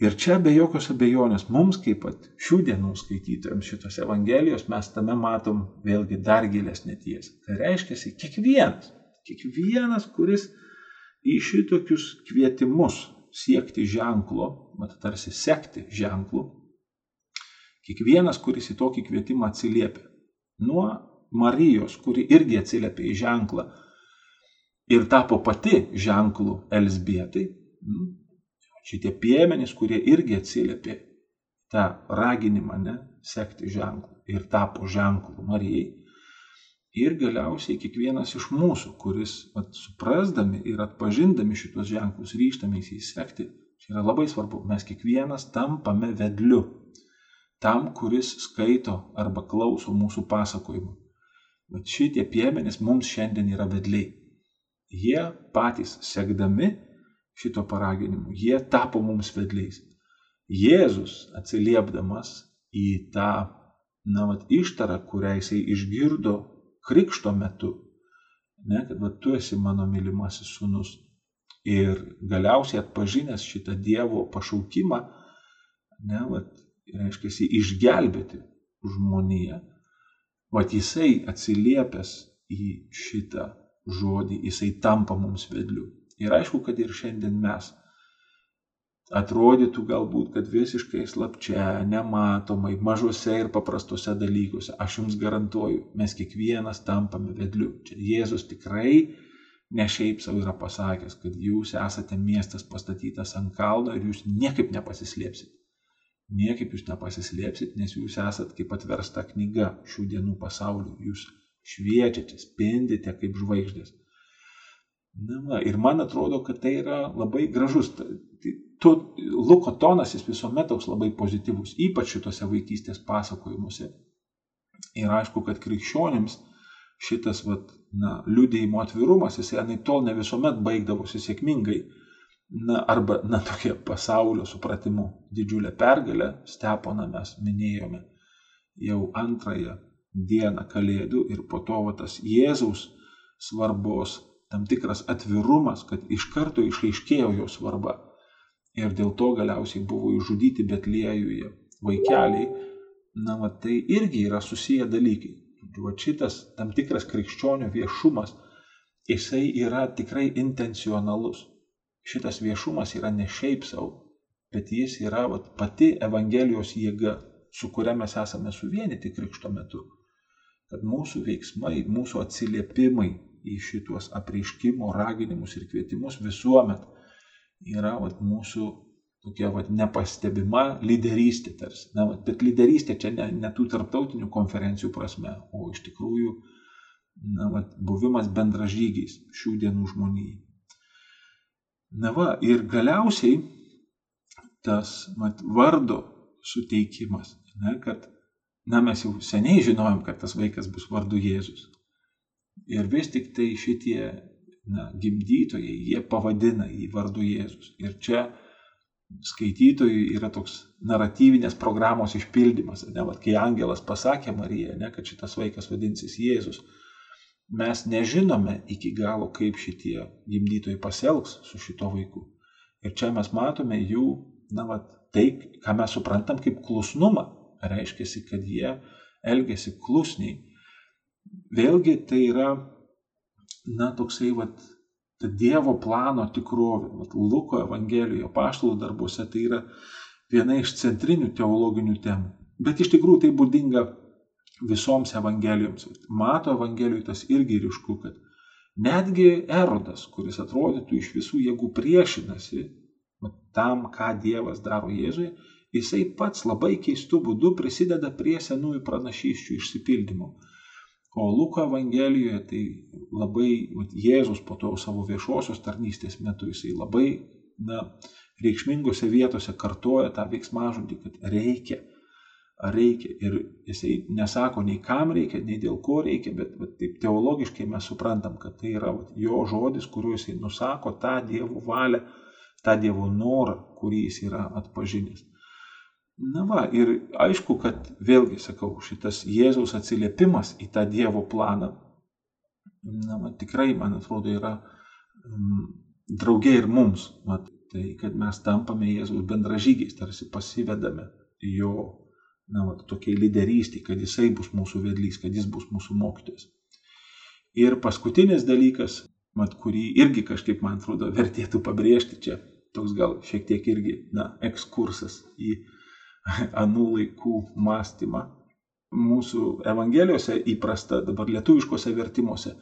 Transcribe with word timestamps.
Ir 0.00 0.14
čia 0.16 0.38
be 0.40 0.52
jokios 0.54 0.86
abejonės 0.94 1.50
mums, 1.52 1.76
kaip 1.84 1.98
pat 2.06 2.30
šių 2.40 2.62
dienų 2.70 2.94
skaitytojams 2.96 3.66
šitos 3.68 3.98
Evangelijos, 4.00 4.64
mes 4.72 4.88
tame 4.94 5.12
matom 5.12 5.66
vėlgi 5.84 6.16
dar 6.24 6.46
gilesnę 6.48 6.96
tiesą. 7.02 7.34
Tai 7.44 7.58
reiškia, 7.60 7.98
kiekvienas, 8.22 8.88
kiekvienas, 9.28 10.06
kuris 10.16 10.46
į 11.20 11.36
šitokius 11.44 12.06
kvietimus 12.30 13.02
siekti 13.42 13.84
ženklo, 13.84 14.48
mat 14.80 14.96
tarsi 15.02 15.34
sekti 15.36 15.84
ženklu, 15.92 16.46
kiekvienas, 17.84 18.40
kuris 18.40 18.72
į 18.72 18.78
tokį 18.80 19.04
kvietimą 19.10 19.50
atsiliepia, 19.50 20.08
nuo 20.64 20.88
Marijos, 21.30 21.96
kuri 22.02 22.26
irgi 22.34 22.58
atsiliepė 22.60 23.06
į 23.10 23.14
ženklą 23.22 23.66
ir 24.90 25.06
tapo 25.10 25.38
pati 25.42 25.84
ženklu 25.94 26.56
Elsbietai. 26.74 27.46
Hmm, 27.86 28.10
šitie 28.84 29.12
piemenys, 29.22 29.72
kurie 29.76 30.00
irgi 30.12 30.36
atsiliepė 30.40 30.96
tą 31.70 31.86
raginimą 32.20 32.78
ne, 32.82 32.96
sekti 33.22 33.70
ženklų 33.70 34.20
ir 34.34 34.46
tapo 34.50 34.88
ženklu 34.90 35.44
Marijai. 35.46 35.88
Ir 36.98 37.14
galiausiai 37.14 37.78
kiekvienas 37.78 38.34
iš 38.34 38.48
mūsų, 38.50 38.96
kuris 38.98 39.34
at, 39.54 39.68
suprasdami 39.78 40.58
ir 40.66 40.80
atpažindami 40.82 41.54
šitos 41.54 41.86
ženklus 41.86 42.34
ryštamiais 42.34 42.90
įsekti, 42.96 43.46
čia 43.78 43.94
yra 43.94 44.02
labai 44.08 44.26
svarbu, 44.26 44.64
mes 44.66 44.82
kiekvienas 44.88 45.46
tampame 45.54 46.10
vedliu 46.18 46.64
tam, 47.62 47.92
kuris 47.94 48.32
skaito 48.42 48.96
arba 49.14 49.44
klauso 49.46 49.94
mūsų 49.94 50.26
pasakojimų. 50.26 50.96
Bet 51.70 51.86
šitie 51.86 52.24
piemenys 52.30 52.80
mums 52.82 53.06
šiandien 53.06 53.50
yra 53.54 53.66
vedliai. 53.70 54.08
Jie 54.90 55.22
patys 55.54 55.98
sekdami 56.02 56.72
šito 57.38 57.62
paraginimu, 57.68 58.34
jie 58.34 58.58
tapo 58.72 59.00
mums 59.02 59.30
vedliais. 59.36 59.78
Jėzus 60.50 61.28
atsiliepdamas 61.38 62.32
į 62.74 63.12
tą, 63.14 63.30
na, 64.10 64.26
vat, 64.26 64.42
ištarą, 64.50 64.98
kurią 65.10 65.36
jisai 65.38 65.60
išgirdo 65.74 66.34
krikšto 66.88 67.32
metu, 67.36 67.70
ne, 68.66 68.82
kad 68.88 68.98
va, 68.98 69.12
tu 69.22 69.36
esi 69.38 69.56
mano 69.56 69.86
mylimasis 69.86 70.50
sunus. 70.58 70.96
Ir 71.68 71.98
galiausiai 72.24 72.80
atpažinęs 72.80 73.44
šitą 73.44 73.76
Dievo 73.84 74.24
pašaukimą, 74.34 75.00
ne, 76.08 76.20
va, 76.32 76.40
reiškia, 76.98 77.30
išgelbėti 77.60 78.40
žmoniją, 78.94 79.60
Vat 80.54 80.72
jisai 80.74 81.24
atsiliepęs 81.30 82.14
į 82.50 82.70
šitą 82.90 83.50
žodį, 84.00 84.40
jisai 84.48 84.72
tampa 84.82 85.14
mums 85.18 85.46
vedliu. 85.50 85.86
Ir 86.20 86.34
aišku, 86.36 86.60
kad 86.66 86.78
ir 86.82 86.90
šiandien 86.92 87.36
mes 87.42 87.70
atrodytų 89.20 89.84
galbūt, 89.88 90.28
kad 90.34 90.50
visiškai 90.50 91.04
slapčia, 91.10 91.80
nematomai, 91.86 92.76
mažose 92.88 93.38
ir 93.42 93.50
paprastose 93.54 94.14
dalykuose. 94.18 94.76
Aš 94.78 95.00
jums 95.00 95.16
garantuoju, 95.18 95.88
mes 95.98 96.14
kiekvienas 96.18 96.82
tampame 96.86 97.34
vedliu. 97.38 97.72
Čia 97.86 97.98
Jėzus 98.10 98.46
tikrai 98.50 98.92
ne 99.70 99.86
šiaip 99.86 100.22
savo 100.22 100.42
yra 100.42 100.54
pasakęs, 100.58 101.16
kad 101.22 101.34
jūs 101.46 101.74
esate 101.78 102.18
miestas 102.18 102.66
pastatytas 102.66 103.34
ant 103.38 103.54
kalno 103.56 103.94
ir 103.96 104.06
jūs 104.10 104.26
niekaip 104.26 104.70
nepasislėpsit. 104.74 105.50
Niekaip 106.30 106.74
jūs 106.76 106.86
nepasislėpsit, 106.86 107.74
nes 107.76 107.96
jūs 107.96 108.16
esat 108.22 108.52
kaip 108.54 108.72
atversta 108.76 109.24
knyga 109.26 109.72
šių 109.92 110.06
dienų 110.12 110.36
pasauliu. 110.38 110.94
Jūs 111.02 111.24
šviečiate, 111.66 112.38
spindite 112.38 113.14
kaip 113.18 113.38
žvaigždės. 113.38 113.90
Na, 115.26 115.40
va, 115.48 115.58
ir 115.66 115.76
man 115.76 116.00
atrodo, 116.04 116.38
kad 116.46 116.60
tai 116.62 116.76
yra 116.80 117.00
labai 117.08 117.48
gražus. 117.50 117.90
Tai, 117.98 118.06
tu, 118.80 118.92
Luko 119.34 119.72
tonas 119.82 120.14
jis 120.14 120.22
visuomet 120.28 120.70
toks 120.70 120.86
labai 120.88 121.10
pozityvus, 121.18 121.74
ypač 121.88 122.14
šitose 122.14 122.46
vaikystės 122.52 123.02
pasakojimuose. 123.08 123.90
Ir 125.00 125.10
aišku, 125.18 125.42
kad 125.46 125.58
krikščionims 125.62 126.38
šitas 127.00 127.42
vat, 127.46 127.74
na, 127.96 128.20
liūdėjimo 128.28 128.80
atvirumas, 128.82 129.38
jis 129.40 129.54
anaip 129.60 129.82
tol 129.88 130.04
ne 130.06 130.14
visuomet 130.16 130.62
baigdavosi 130.64 131.20
sėkmingai. 131.20 131.80
Na, 132.50 132.80
arba, 132.88 133.20
na, 133.22 133.38
tokia 133.46 133.76
pasaulio 133.86 134.44
supratimu 134.44 135.04
didžiulė 135.30 135.70
pergalė, 135.78 136.32
Steponą 136.50 137.06
mes 137.12 137.36
minėjome 137.38 138.00
jau 138.86 139.04
antrąją 139.14 139.76
dieną 140.32 140.64
Kalėdų 140.72 141.24
ir 141.30 141.44
po 141.50 141.60
to 141.66 141.78
va, 141.84 141.92
tas 142.00 142.18
Jėzaus 142.18 142.88
svarbos 143.38 144.16
tam 144.50 144.64
tikras 144.66 145.04
atvirumas, 145.12 145.84
kad 145.86 146.02
iš 146.10 146.26
karto 146.34 146.64
išaiškėjo 146.66 147.30
jo 147.38 147.46
svarba. 147.48 147.94
Ir 148.78 148.94
dėl 148.98 149.14
to 149.18 149.30
galiausiai 149.38 149.84
buvo 149.86 150.10
išžudyti 150.16 150.66
Betliejuje 150.66 151.52
vaikeliai. 151.86 152.48
Na, 153.26 153.36
va, 153.38 153.50
tai 153.62 153.78
irgi 153.98 154.26
yra 154.26 154.40
susiję 154.42 154.86
dalykai. 154.90 155.36
Va 155.78 155.94
šitas 156.02 156.40
tam 156.58 156.74
tikras 156.74 157.06
krikščionių 157.06 157.70
viešumas, 157.74 158.34
jisai 159.06 159.46
yra 159.62 159.86
tikrai 159.86 160.30
intencionalus. 160.42 161.44
Šitas 162.10 162.40
viešumas 162.42 162.94
yra 162.98 163.10
ne 163.14 163.26
šiaip 163.28 163.64
savo, 163.68 163.90
bet 164.54 164.72
jis 164.74 164.96
yra 165.04 165.26
va, 165.30 165.38
pati 165.58 165.92
Evangelijos 166.06 166.74
jėga, 166.76 167.16
su 167.54 167.70
kuria 167.74 167.94
mes 167.98 168.16
esame 168.22 168.52
suvienyti 168.54 169.12
krikšto 169.14 169.50
metu. 169.54 169.84
Kad 170.70 170.82
mūsų 170.86 171.22
veiksmai, 171.26 171.84
mūsų 171.86 172.22
atsiliepimai 172.24 173.10
į 173.46 173.56
šituos 173.66 174.10
apreiškimo 174.18 174.90
raginimus 174.94 175.56
ir 175.58 175.66
kvietimus 175.70 176.18
visuomet 176.22 176.82
yra 177.76 177.96
vat, 178.02 178.20
mūsų 178.32 178.66
tokia 179.24 179.50
vat, 179.54 179.70
nepastebima 179.70 180.64
lyderystė 180.82 181.54
tarsi. 181.62 181.88
Na, 181.96 182.06
vat, 182.10 182.22
bet 182.26 182.44
lyderystė 182.44 182.96
čia 183.00 183.14
ne, 183.16 183.30
ne 183.36 183.50
tų 183.56 183.68
tarptautinių 183.74 184.30
konferencijų 184.32 184.92
prasme, 184.94 185.36
o 185.52 185.70
iš 185.74 185.82
tikrųjų 185.88 186.36
na, 187.38 187.50
vat, 187.54 187.74
buvimas 187.76 188.30
bendražygiais 188.32 189.20
šių 189.42 189.58
dienų 189.64 189.90
žmonijai. 189.94 190.38
Na 191.90 192.12
va, 192.14 192.36
ir 192.42 192.62
galiausiai 192.70 193.40
tas 194.62 195.08
mat, 195.18 195.40
vardo 195.42 196.02
suteikimas, 196.46 197.34
ne, 197.64 197.76
kad 197.82 198.06
na, 198.70 198.80
mes 198.84 199.02
jau 199.04 199.16
seniai 199.24 199.62
žinojom, 199.64 200.04
kad 200.06 200.20
tas 200.20 200.36
vaikas 200.38 200.68
bus 200.70 200.86
vardu 200.90 201.18
Jėzus. 201.18 201.66
Ir 202.70 202.86
vis 202.92 203.10
tik 203.10 203.32
tai 203.34 203.50
šitie 203.58 204.04
na, 204.70 204.90
gimdytojai, 205.02 205.74
jie 205.90 206.00
pavadina 206.06 206.68
jį 206.70 206.86
vardu 206.92 207.24
Jėzus. 207.26 207.72
Ir 207.82 207.96
čia 207.98 208.28
skaitytojui 209.26 210.12
yra 210.14 210.30
toks 210.30 210.60
naratyvinės 210.86 211.56
programos 211.58 212.14
išpildymas. 212.14 212.86
Ne, 212.94 213.02
vat, 213.08 213.18
kai 213.24 213.34
angelas 213.40 213.82
pasakė 213.82 214.36
Marijai, 214.36 214.76
ne, 214.78 214.92
kad 214.94 215.08
šitas 215.08 215.34
vaikas 215.40 215.70
vadinsis 215.72 216.14
Jėzus, 216.22 216.60
mes 217.50 217.84
nežinome 217.86 218.60
iki 218.70 218.92
galo, 218.94 219.30
kaip 219.34 219.58
šitie 219.58 220.06
gimdytojai 220.30 220.80
pasielgs 220.80 221.38
su 221.46 221.58
šito 221.58 221.90
vaiku. 221.90 222.26
Ir 222.86 222.94
čia 222.96 223.10
mes 223.12 223.32
matome 223.36 223.78
jų, 223.80 224.06
na, 224.56 224.64
vat, 224.68 224.86
tai, 225.14 225.26
ką 225.64 225.74
mes 225.76 225.96
suprantam 225.96 226.38
kaip 226.42 226.62
klusnumą. 226.64 227.26
Reiškia, 227.60 228.06
kad 228.30 228.46
jie 228.48 228.76
elgesi 229.26 229.74
klusniai 229.84 230.38
vėlgi 231.54 231.96
tai 232.08 232.22
yra, 232.30 232.50
na, 233.68 233.90
toksai, 233.96 234.30
vat, 234.36 234.54
ta 235.20 235.28
Dievo 235.28 235.76
plano 235.82 236.24
tikrovė. 236.32 236.92
Vat, 237.02 237.14
Luko 237.14 237.60
Evangelijoje, 237.60 238.30
paštalų 238.34 238.78
darbuose 238.80 239.26
tai 239.30 239.44
yra 239.50 239.64
viena 240.32 240.56
iš 240.60 240.76
centrinių 240.80 241.34
teologinių 241.36 241.98
temų. 242.04 242.30
Bet 242.60 242.80
iš 242.80 242.92
tikrųjų 242.94 243.24
tai 243.24 243.30
būdinga 243.36 243.84
visoms 244.68 245.14
Evangelijoms. 245.14 245.86
Mato 246.08 246.52
Evangelijoje 246.56 247.06
tas 247.10 247.24
irgi 247.28 247.60
ryšku, 247.64 247.96
kad 248.02 248.18
netgi 248.76 249.30
Erodas, 249.48 250.06
kuris 250.14 250.40
atrodytų 250.42 250.98
iš 250.98 251.14
visų 251.16 251.40
jėgų 251.46 251.72
priešinasi 251.76 252.66
tam, 253.54 253.88
ką 253.94 254.12
Dievas 254.22 254.60
daro 254.62 254.90
Jėzui, 254.94 255.32
jisai 255.74 256.04
pats 256.18 256.44
labai 256.46 256.76
keistų 256.82 257.20
būdų 257.26 257.54
prisideda 257.58 258.12
prie 258.14 258.38
senųjų 258.42 258.82
pranašyščių 258.86 259.56
išsipildymo. 259.58 260.30
O 261.18 261.26
Luko 261.34 261.64
Evangelijoje 261.66 262.40
tai 262.46 262.62
labai, 263.10 263.50
vat, 263.74 263.94
Jėzus 264.06 264.42
po 264.46 264.54
to 264.60 264.76
savo 264.78 265.02
viešosios 265.08 265.58
tarnystės 265.64 266.20
metu 266.22 266.46
jisai 266.46 266.70
labai 266.76 267.06
na, 267.66 267.82
reikšmingose 268.44 269.08
vietose 269.10 269.54
kartoja 269.58 270.12
tą 270.14 270.28
veiksmažodį, 270.30 271.00
kad 271.02 271.18
reikia, 271.34 271.80
reikia. 272.62 273.14
Ir 273.20 273.36
jisai 273.66 274.04
nesako 274.08 274.62
nei 274.62 274.78
kam 274.84 275.14
reikia, 275.16 275.40
nei 275.44 275.58
dėl 275.62 275.78
ko 275.82 276.00
reikia, 276.04 276.32
bet, 276.36 276.52
bet 276.60 276.76
taip 276.80 276.98
teologiškai 277.02 277.66
mes 277.70 277.88
suprantam, 277.88 278.36
kad 278.40 278.56
tai 278.60 278.74
yra 278.76 278.92
vat, 278.96 279.12
jo 279.16 279.44
žodis, 279.48 279.86
kuriuo 279.86 280.16
jisai 280.18 280.36
nusako 280.40 280.92
tą 281.00 281.18
Dievo 281.26 281.62
valią, 281.66 282.02
tą 282.64 282.76
Dievo 282.80 283.08
norą, 283.12 283.56
kurį 283.80 284.04
jis 284.08 284.22
yra 284.28 284.46
atpažinęs. 284.60 285.24
Na 286.20 286.44
va, 286.44 286.66
ir 286.76 286.98
aišku, 287.16 287.56
kad 287.62 287.86
vėlgi 288.04 288.36
sakau, 288.42 288.74
šitas 288.84 289.22
Jėzaus 289.24 289.72
atsiliepimas 289.78 290.52
į 290.60 290.68
tą 290.74 290.84
Dievo 290.88 291.22
planą, 291.24 291.70
na, 292.84 293.16
va, 293.22 293.30
tikrai, 293.40 293.72
man 293.76 293.96
atrodo, 293.96 294.28
yra 294.28 294.58
um, 295.24 295.64
draugiai 296.10 296.60
ir 296.60 296.68
mums. 296.68 297.08
Mat, 297.24 297.48
tai, 297.72 297.94
kad 297.96 298.12
mes 298.20 298.42
tampame 298.44 298.90
Jėzaus 298.90 299.24
bendražygiais, 299.30 299.96
tarsi 299.96 300.28
pasivedame 300.28 301.08
jo, 301.40 301.72
na, 302.54 302.64
va, 302.66 302.76
tokiai 302.90 303.16
lyderystė, 303.18 303.82
kad 303.86 304.00
jisai 304.00 304.30
bus 304.34 304.50
mūsų 304.56 304.82
vedlys, 304.86 305.18
kad 305.22 305.34
jis 305.34 305.46
bus 305.50 305.68
mūsų 305.70 305.96
mokytojas. 305.98 306.48
Ir 307.58 307.76
paskutinis 307.82 308.46
dalykas, 308.46 309.04
mat, 309.38 309.56
kurį 309.62 309.84
irgi 310.02 310.24
kažkaip, 310.26 310.62
man 310.62 310.78
atrodo, 310.78 311.10
vertėtų 311.14 311.62
pabrėžti 311.66 312.20
čia, 312.22 312.38
toks 312.74 312.94
gal 312.98 313.18
šiek 313.26 313.46
tiek 313.48 313.66
irgi, 313.72 313.96
na, 314.14 314.32
ekskursas 314.46 315.22
į 315.38 315.56
anų 316.62 316.86
laikų 316.96 317.36
mąstymą. 317.56 318.26
Mūsų 318.90 319.62
Evangelijose 319.70 320.34
įprasta, 320.50 320.98
dabar 321.06 321.30
lietuviškose 321.30 321.92
vertimuose, 321.94 322.56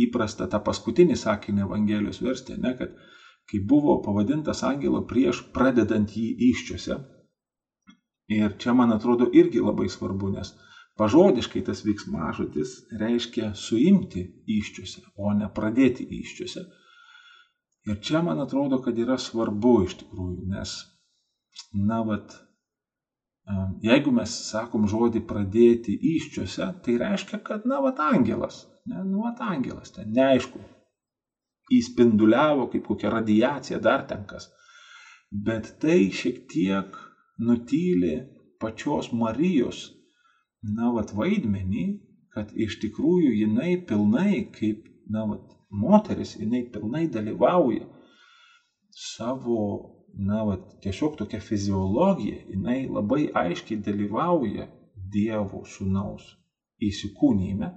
įprasta 0.00 0.46
tą 0.48 0.60
paskutinį 0.64 1.16
sakinį 1.20 1.64
Evangelijos 1.66 2.22
versti, 2.24 2.56
ne, 2.60 2.72
kad 2.78 2.96
kai 3.50 3.60
buvo 3.60 3.98
pavadintas 4.04 4.62
angelo 4.66 5.02
prieš 5.08 5.42
pradedant 5.54 6.16
jį 6.16 6.30
iščiose. 6.50 6.96
Ir 8.32 8.56
čia, 8.58 8.74
man 8.74 8.92
atrodo, 8.92 9.28
irgi 9.32 9.62
labai 9.62 9.86
svarbu, 9.92 10.32
nes 10.34 10.52
pažodiškai 10.98 11.62
tas 11.66 11.84
veiksmažodis 11.86 12.72
reiškia 13.00 13.52
suimti 13.54 14.24
iščiose, 14.50 15.04
o 15.16 15.34
ne 15.36 15.50
pradėti 15.58 16.06
iščiose. 16.20 16.64
Ir 17.86 18.00
čia, 18.02 18.22
man 18.26 18.40
atrodo, 18.42 18.80
kad 18.82 18.98
yra 18.98 19.18
svarbu 19.20 19.76
iš 19.84 20.00
tikrųjų, 20.02 20.48
nes, 20.50 20.74
na, 21.76 22.00
vat, 22.08 22.34
Jeigu 23.86 24.10
mes 24.10 24.32
sakom 24.48 24.88
žodį 24.90 25.20
pradėti 25.30 25.92
iščiose, 26.16 26.66
tai 26.82 26.96
reiškia, 26.98 27.38
kad, 27.46 27.66
na, 27.70 27.78
vat 27.84 28.00
angelas, 28.02 28.64
ne, 28.90 29.04
nu, 29.06 29.20
vat 29.22 29.42
angelas, 29.46 29.92
ten 29.94 30.10
neaišku, 30.16 30.58
įspinduliavo 31.76 32.66
kaip 32.72 32.88
kokia 32.88 33.12
radiacija, 33.14 33.78
dar 33.82 34.02
ten 34.10 34.24
kas. 34.26 34.48
Bet 35.46 35.76
tai 35.82 36.08
šiek 36.14 36.42
tiek 36.50 36.98
nutyli 37.38 38.14
pačios 38.60 39.12
Marijos, 39.12 39.90
na, 40.62 40.90
vat 40.94 41.12
vaidmenį, 41.14 41.86
kad 42.34 42.52
iš 42.52 42.78
tikrųjų 42.82 43.32
jinai 43.42 43.76
pilnai, 43.88 44.46
kaip, 44.52 44.88
na, 45.12 45.26
vat 45.28 45.52
moteris, 45.70 46.36
jinai 46.40 46.64
pilnai 46.72 47.06
dalyvauja 47.12 47.86
savo 48.96 49.60
na, 50.16 50.42
va, 50.48 50.56
tiesiog 50.82 51.16
tokia 51.20 51.40
fiziologija, 51.44 52.40
jinai 52.48 52.86
labai 52.88 53.26
aiškiai 53.44 53.82
dalyvauja 53.84 54.70
Dievo 54.96 55.62
sūnaus 55.68 56.24
įsikūnyme. 56.82 57.68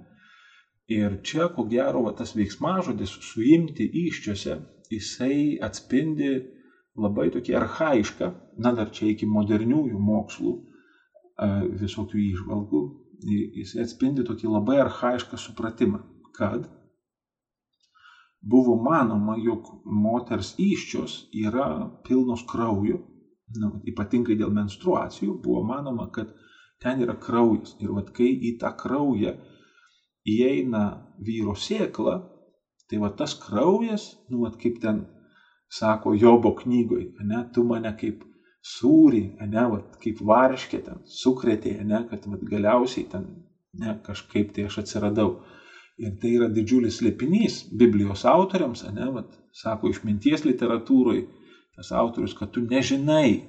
Ir 0.90 1.20
čia, 1.22 1.46
ko 1.54 1.66
gero, 1.70 2.02
va, 2.06 2.14
tas 2.16 2.32
veiksmažodis 2.34 3.12
suimti 3.28 3.86
iščiose, 4.06 4.56
jisai 4.90 5.60
atspindi 5.62 6.32
labai 7.00 7.30
tokia 7.34 7.60
arhaiška, 7.60 8.32
na 8.62 8.72
dar 8.76 8.90
čia 8.94 9.10
iki 9.14 9.28
moderniųjų 9.28 10.00
mokslų 10.00 10.56
visokių 11.80 12.18
išvalgų, 12.20 12.82
jis 13.60 13.76
atspindi 13.80 14.24
tokį 14.28 14.50
labai 14.52 14.80
arhaišką 14.84 15.38
supratimą, 15.40 16.02
kad 16.36 16.68
buvo 18.40 18.76
manoma, 18.82 19.36
jog 19.36 19.68
moters 19.84 20.54
iščios 20.58 21.26
yra 21.32 21.90
pilnos 22.06 22.44
kraujo, 22.48 23.00
na, 23.60 23.72
ypatingai 23.88 24.36
dėl 24.38 24.52
menstruacijų, 24.54 25.36
buvo 25.44 25.62
manoma, 25.66 26.08
kad 26.14 26.32
ten 26.80 27.02
yra 27.04 27.16
kraujas. 27.20 27.74
Ir 27.80 27.92
vad 27.92 28.12
kai 28.16 28.30
į 28.30 28.56
tą 28.60 28.72
kraują 28.76 29.34
įeina 30.28 30.84
vyro 31.20 31.56
sėkla, 31.56 32.20
tai 32.88 33.00
va 33.02 33.10
tas 33.16 33.34
kraujas, 33.38 34.14
nu, 34.30 34.44
vat, 34.44 34.56
kaip 34.60 34.80
ten 34.82 35.04
sako 35.70 36.14
Jobo 36.18 36.54
knygoj, 36.58 37.04
ne, 37.30 37.44
tu 37.54 37.64
mane 37.66 37.92
kaip 38.00 38.24
sūrį, 38.66 39.22
ne, 39.48 39.64
vat, 39.74 39.96
kaip 40.02 40.20
varškė 40.30 40.82
ten, 40.86 41.00
sukretė, 41.20 41.76
ne, 41.86 42.02
kad 42.10 42.26
vat, 42.28 42.42
galiausiai 42.50 43.06
ten, 43.12 43.28
ne, 43.80 43.94
kažkaip 44.06 44.52
tai 44.56 44.66
aš 44.68 44.80
atsiradau. 44.84 45.36
Ir 46.00 46.16
tai 46.20 46.32
yra 46.38 46.48
didžiulis 46.48 46.98
slėpinys 47.00 47.62
Biblijos 47.76 48.24
autoriams, 48.28 48.82
ne, 48.96 49.08
vat, 49.14 49.38
sako 49.56 49.92
išminties 49.92 50.44
literatūroje, 50.48 51.26
tas 51.76 51.92
autorius, 51.96 52.34
kad 52.36 52.52
tu 52.52 52.64
nežinai, 52.66 53.40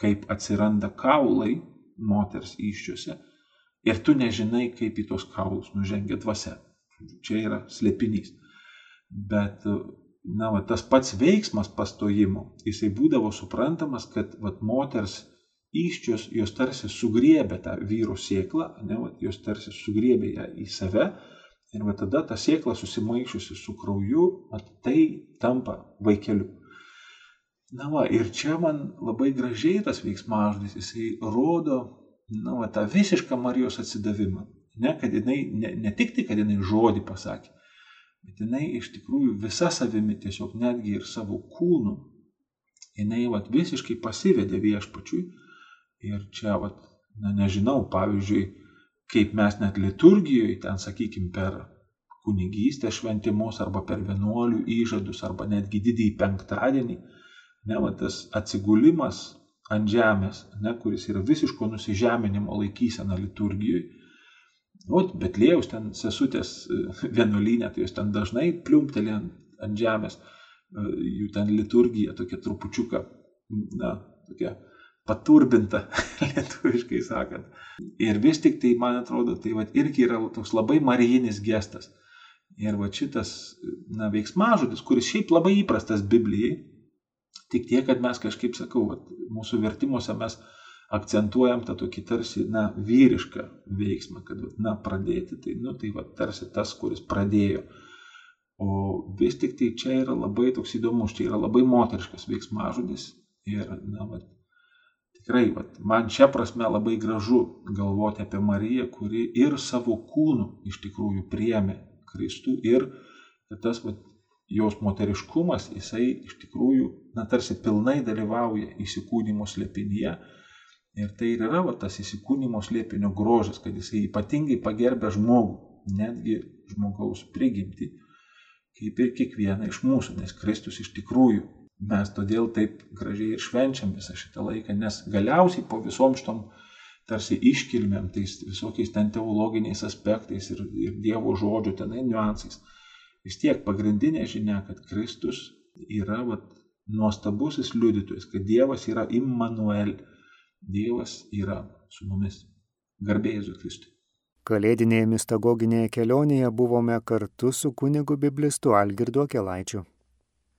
kaip 0.00 0.24
atsiranda 0.32 0.88
kaulai 0.96 1.58
moters 1.98 2.56
iščiuose 2.58 3.18
ir 3.88 3.98
tu 4.06 4.14
nežinai, 4.18 4.68
kaip 4.78 4.98
į 4.98 5.06
tos 5.10 5.26
kaulus 5.34 5.72
nužengia 5.76 6.18
dvasia. 6.22 6.56
Čia 7.26 7.38
yra 7.40 7.58
slėpinys. 7.72 8.30
Bet, 9.10 9.66
na, 10.24 10.50
va, 10.54 10.62
tas 10.66 10.82
pats 10.86 11.16
veiksmas 11.18 11.70
pastojimo, 11.76 12.52
jisai 12.66 12.90
būdavo 12.94 13.32
suprantamas, 13.34 14.06
kad 14.14 14.36
va, 14.42 14.54
moters 14.62 15.22
iščios, 15.72 16.28
jos 16.36 16.52
tarsi 16.54 16.90
sugriebė 16.92 17.58
tą 17.64 17.76
vyro 17.88 18.16
sėklą, 18.18 18.68
ne, 18.86 18.98
va, 19.00 19.12
jos 19.24 19.40
tarsi 19.44 19.72
sugriebė 19.74 20.34
ją 20.36 20.48
į 20.62 20.68
save 20.70 21.08
ir 21.72 21.86
va, 21.86 21.94
tada 21.96 22.22
ta 22.28 22.36
sėkla 22.36 22.74
susimaišusi 22.78 23.56
su 23.58 23.74
krauju, 23.80 24.26
va, 24.52 24.60
tai 24.84 24.98
tampa 25.40 25.78
vaikeliu. 26.04 26.50
Na 27.72 27.88
va, 27.88 28.04
ir 28.04 28.28
čia 28.36 28.58
man 28.60 28.90
labai 29.00 29.30
gražiai 29.32 29.80
tas 29.84 30.02
veiksmažodis, 30.04 30.76
jisai 30.76 31.14
rodo, 31.24 31.78
na 32.44 32.58
va, 32.60 32.68
tą 32.68 32.84
visišką 32.92 33.38
Marijos 33.40 33.80
atsidavimą. 33.80 34.44
Ne, 34.82 34.92
kad 35.00 35.12
jinai, 35.12 35.40
ne, 35.52 35.72
ne 35.80 35.90
tik 35.96 36.14
tai, 36.16 36.26
kad 36.28 36.38
jinai 36.40 36.58
žodį 36.64 37.02
pasakė, 37.08 37.50
bet 38.26 38.40
jinai 38.42 38.64
iš 38.78 38.92
tikrųjų 38.96 39.36
visa 39.42 39.70
savimi, 39.74 40.16
tiesiog 40.22 40.54
netgi 40.58 40.96
ir 40.98 41.06
savo 41.08 41.40
kūnu, 41.56 41.96
jinai 42.98 43.26
vat, 43.32 43.50
visiškai 43.52 43.98
pasivedė 44.04 44.60
viešpačiui. 44.62 45.22
Ir 46.08 46.24
čia, 46.34 46.56
vat, 46.58 46.78
na, 47.22 47.32
nežinau, 47.36 47.84
pavyzdžiui, 47.92 48.46
kaip 49.12 49.34
mes 49.38 49.58
net 49.60 49.78
liturgijoje, 49.78 50.58
ten, 50.64 50.80
sakykime, 50.82 51.30
per 51.34 51.60
kunigystę 52.22 52.90
šventimus 52.94 53.60
arba 53.62 53.82
per 53.86 54.02
vienuolių 54.06 54.62
įžadus 54.78 55.22
arba 55.26 55.46
netgi 55.50 55.82
didįjį 55.82 56.16
penktadienį, 56.18 56.98
ne, 57.70 57.78
va, 57.84 57.92
tas 57.98 58.26
atsigulimas 58.38 59.22
ant 59.72 59.88
žemės, 59.90 60.44
ne, 60.62 60.74
kuris 60.82 61.08
yra 61.10 61.22
visiško 61.26 61.70
nusižeminimo 61.72 62.58
laikysena 62.62 63.18
liturgijoje, 63.18 64.01
O, 64.90 65.02
Betlėjaus 65.14 65.68
ten 65.70 65.90
sesutės 65.94 66.52
e, 66.66 66.82
vienuolynė, 67.18 67.70
tai 67.70 67.84
jos 67.84 67.94
ten 67.94 68.10
dažnai 68.14 68.48
pliumtelė 68.66 69.14
ant, 69.14 69.32
ant 69.62 69.78
žemės, 69.78 70.18
e, 70.18 70.86
jų 71.20 71.28
ten 71.34 71.52
liturgija 71.54 72.14
tokia 72.18 72.40
trupučiuką, 72.42 73.02
na, 73.78 73.94
tokia 74.28 74.56
paturbinta, 75.06 75.84
lietuviškai 76.32 77.02
sakant. 77.06 77.46
Ir 78.02 78.18
vis 78.22 78.42
tik 78.42 78.58
tai, 78.62 78.74
man 78.78 78.98
atrodo, 79.02 79.36
tai 79.38 79.54
va, 79.58 79.66
irgi 79.78 80.06
yra 80.08 80.18
toks 80.34 80.54
labai 80.56 80.80
marijinis 80.82 81.40
gestas. 81.42 81.90
Ir 82.60 82.76
va 82.76 82.90
šitas, 82.92 83.54
na, 83.96 84.10
veiksmažodis, 84.12 84.82
kuris 84.84 85.08
šiaip 85.08 85.30
labai 85.32 85.54
įprastas 85.62 86.02
Biblijai, 86.04 86.58
tik 87.52 87.68
tiek, 87.70 87.86
kad 87.86 88.02
mes 88.02 88.18
kažkaip, 88.20 88.58
sakau, 88.58 88.84
va, 88.90 88.98
mūsų 89.32 89.62
vertimuose 89.62 90.14
mes 90.18 90.36
akcentuojam 90.92 91.62
tą 91.66 91.76
tokį 91.80 92.02
tarsi, 92.08 92.44
na, 92.52 92.66
vyrišką 92.76 93.46
veiksmą, 93.78 94.22
kad, 94.28 94.42
na, 94.60 94.74
pradėti, 94.86 95.38
tai, 95.40 95.54
nu, 95.60 95.72
tai 95.78 95.92
va, 95.94 96.04
tarsi 96.18 96.50
tas, 96.52 96.74
kuris 96.78 97.00
pradėjo. 97.08 97.62
O 98.62 98.74
vis 99.18 99.38
tik 99.40 99.56
tai 99.58 99.72
čia 99.78 100.02
yra 100.02 100.14
labai 100.14 100.52
toks 100.54 100.76
įdomus, 100.78 101.14
čia 101.16 101.30
yra 101.30 101.40
labai 101.40 101.64
moteriškas 101.66 102.28
veiksmažodis 102.28 103.08
ir, 103.48 103.64
na, 103.88 104.04
va, 104.10 104.20
tikrai, 105.16 105.46
va, 105.56 105.64
man 105.92 106.12
šia 106.12 106.28
prasme 106.34 106.68
labai 106.68 106.98
gražu 107.00 107.40
galvoti 107.72 108.22
apie 108.26 108.42
Mariją, 108.44 108.86
kuri 108.92 109.24
ir 109.44 109.56
savo 109.58 109.96
kūnu 110.12 110.48
iš 110.68 110.82
tikrųjų 110.84 111.24
priemė 111.32 111.80
Kristų 112.12 112.58
ir 112.68 112.90
tas, 113.64 113.80
va, 113.84 113.96
jos 114.52 114.76
moteriškumas, 114.84 115.70
jisai 115.72 116.04
iš 116.28 116.36
tikrųjų, 116.44 116.92
na, 117.16 117.24
tarsi 117.32 117.56
pilnai 117.64 118.02
dalyvauja 118.04 118.74
įsikūnymo 118.84 119.48
slėpinyje 119.48 120.16
Ir 121.00 121.12
tai 121.16 121.30
ir 121.32 121.46
yra 121.46 121.62
va, 121.64 121.72
tas 121.80 121.94
įsikūnymo 122.02 122.60
slėpinio 122.64 123.12
grožis, 123.16 123.60
kad 123.64 123.76
jisai 123.76 124.04
ypatingai 124.08 124.58
pagerbė 124.64 125.08
žmogų, 125.14 125.54
netgi 125.96 126.36
žmogaus 126.74 127.22
prigimti, 127.32 127.88
kaip 128.76 129.00
ir 129.00 129.14
kiekvieną 129.16 129.70
iš 129.70 129.80
mūsų, 129.88 130.18
nes 130.20 130.34
Kristus 130.36 130.82
iš 130.84 130.92
tikrųjų 130.98 131.46
mes 131.92 132.12
todėl 132.16 132.50
taip 132.56 132.84
gražiai 132.98 133.36
ir 133.36 133.42
švenčiam 133.42 133.94
visą 133.96 134.14
šitą 134.18 134.44
laiką, 134.50 134.76
nes 134.76 135.00
galiausiai 135.14 135.64
po 135.68 135.80
visom 135.86 136.14
šitom 136.18 136.44
tarsi 137.08 137.38
iškilmėm, 137.50 138.12
tais 138.14 138.36
visokiais 138.44 138.92
ten 138.94 139.10
teologiniais 139.14 139.82
aspektais 139.88 140.52
ir, 140.52 140.62
ir 140.86 141.00
Dievo 141.02 141.34
žodžio 141.40 141.72
tenai 141.80 142.04
niuansais, 142.06 142.60
vis 143.24 143.40
tiek 143.40 143.64
pagrindinė 143.64 144.28
žinia, 144.28 144.60
kad 144.68 144.84
Kristus 144.86 145.48
yra 145.88 146.20
vat, 146.28 146.44
nuostabusis 146.92 147.72
liudytojas, 147.74 148.28
kad 148.30 148.44
Dievas 148.46 148.86
yra 148.90 149.06
Immanuel 149.10 149.96
Dievas 150.62 151.24
yra 151.32 151.62
su 151.90 152.06
mumis. 152.06 152.44
Garbė 153.02 153.34
Jėzui 153.36 153.56
Kristui. 153.58 153.90
Kalėdinėje 154.46 155.06
mistagoginėje 155.06 155.88
kelionėje 155.94 156.50
buvome 156.50 156.98
kartu 157.04 157.52
su 157.52 157.72
kunigu 157.72 158.16
biblistu 158.16 158.74
Algirdu 158.74 159.22
Akelaičiu. 159.26 159.84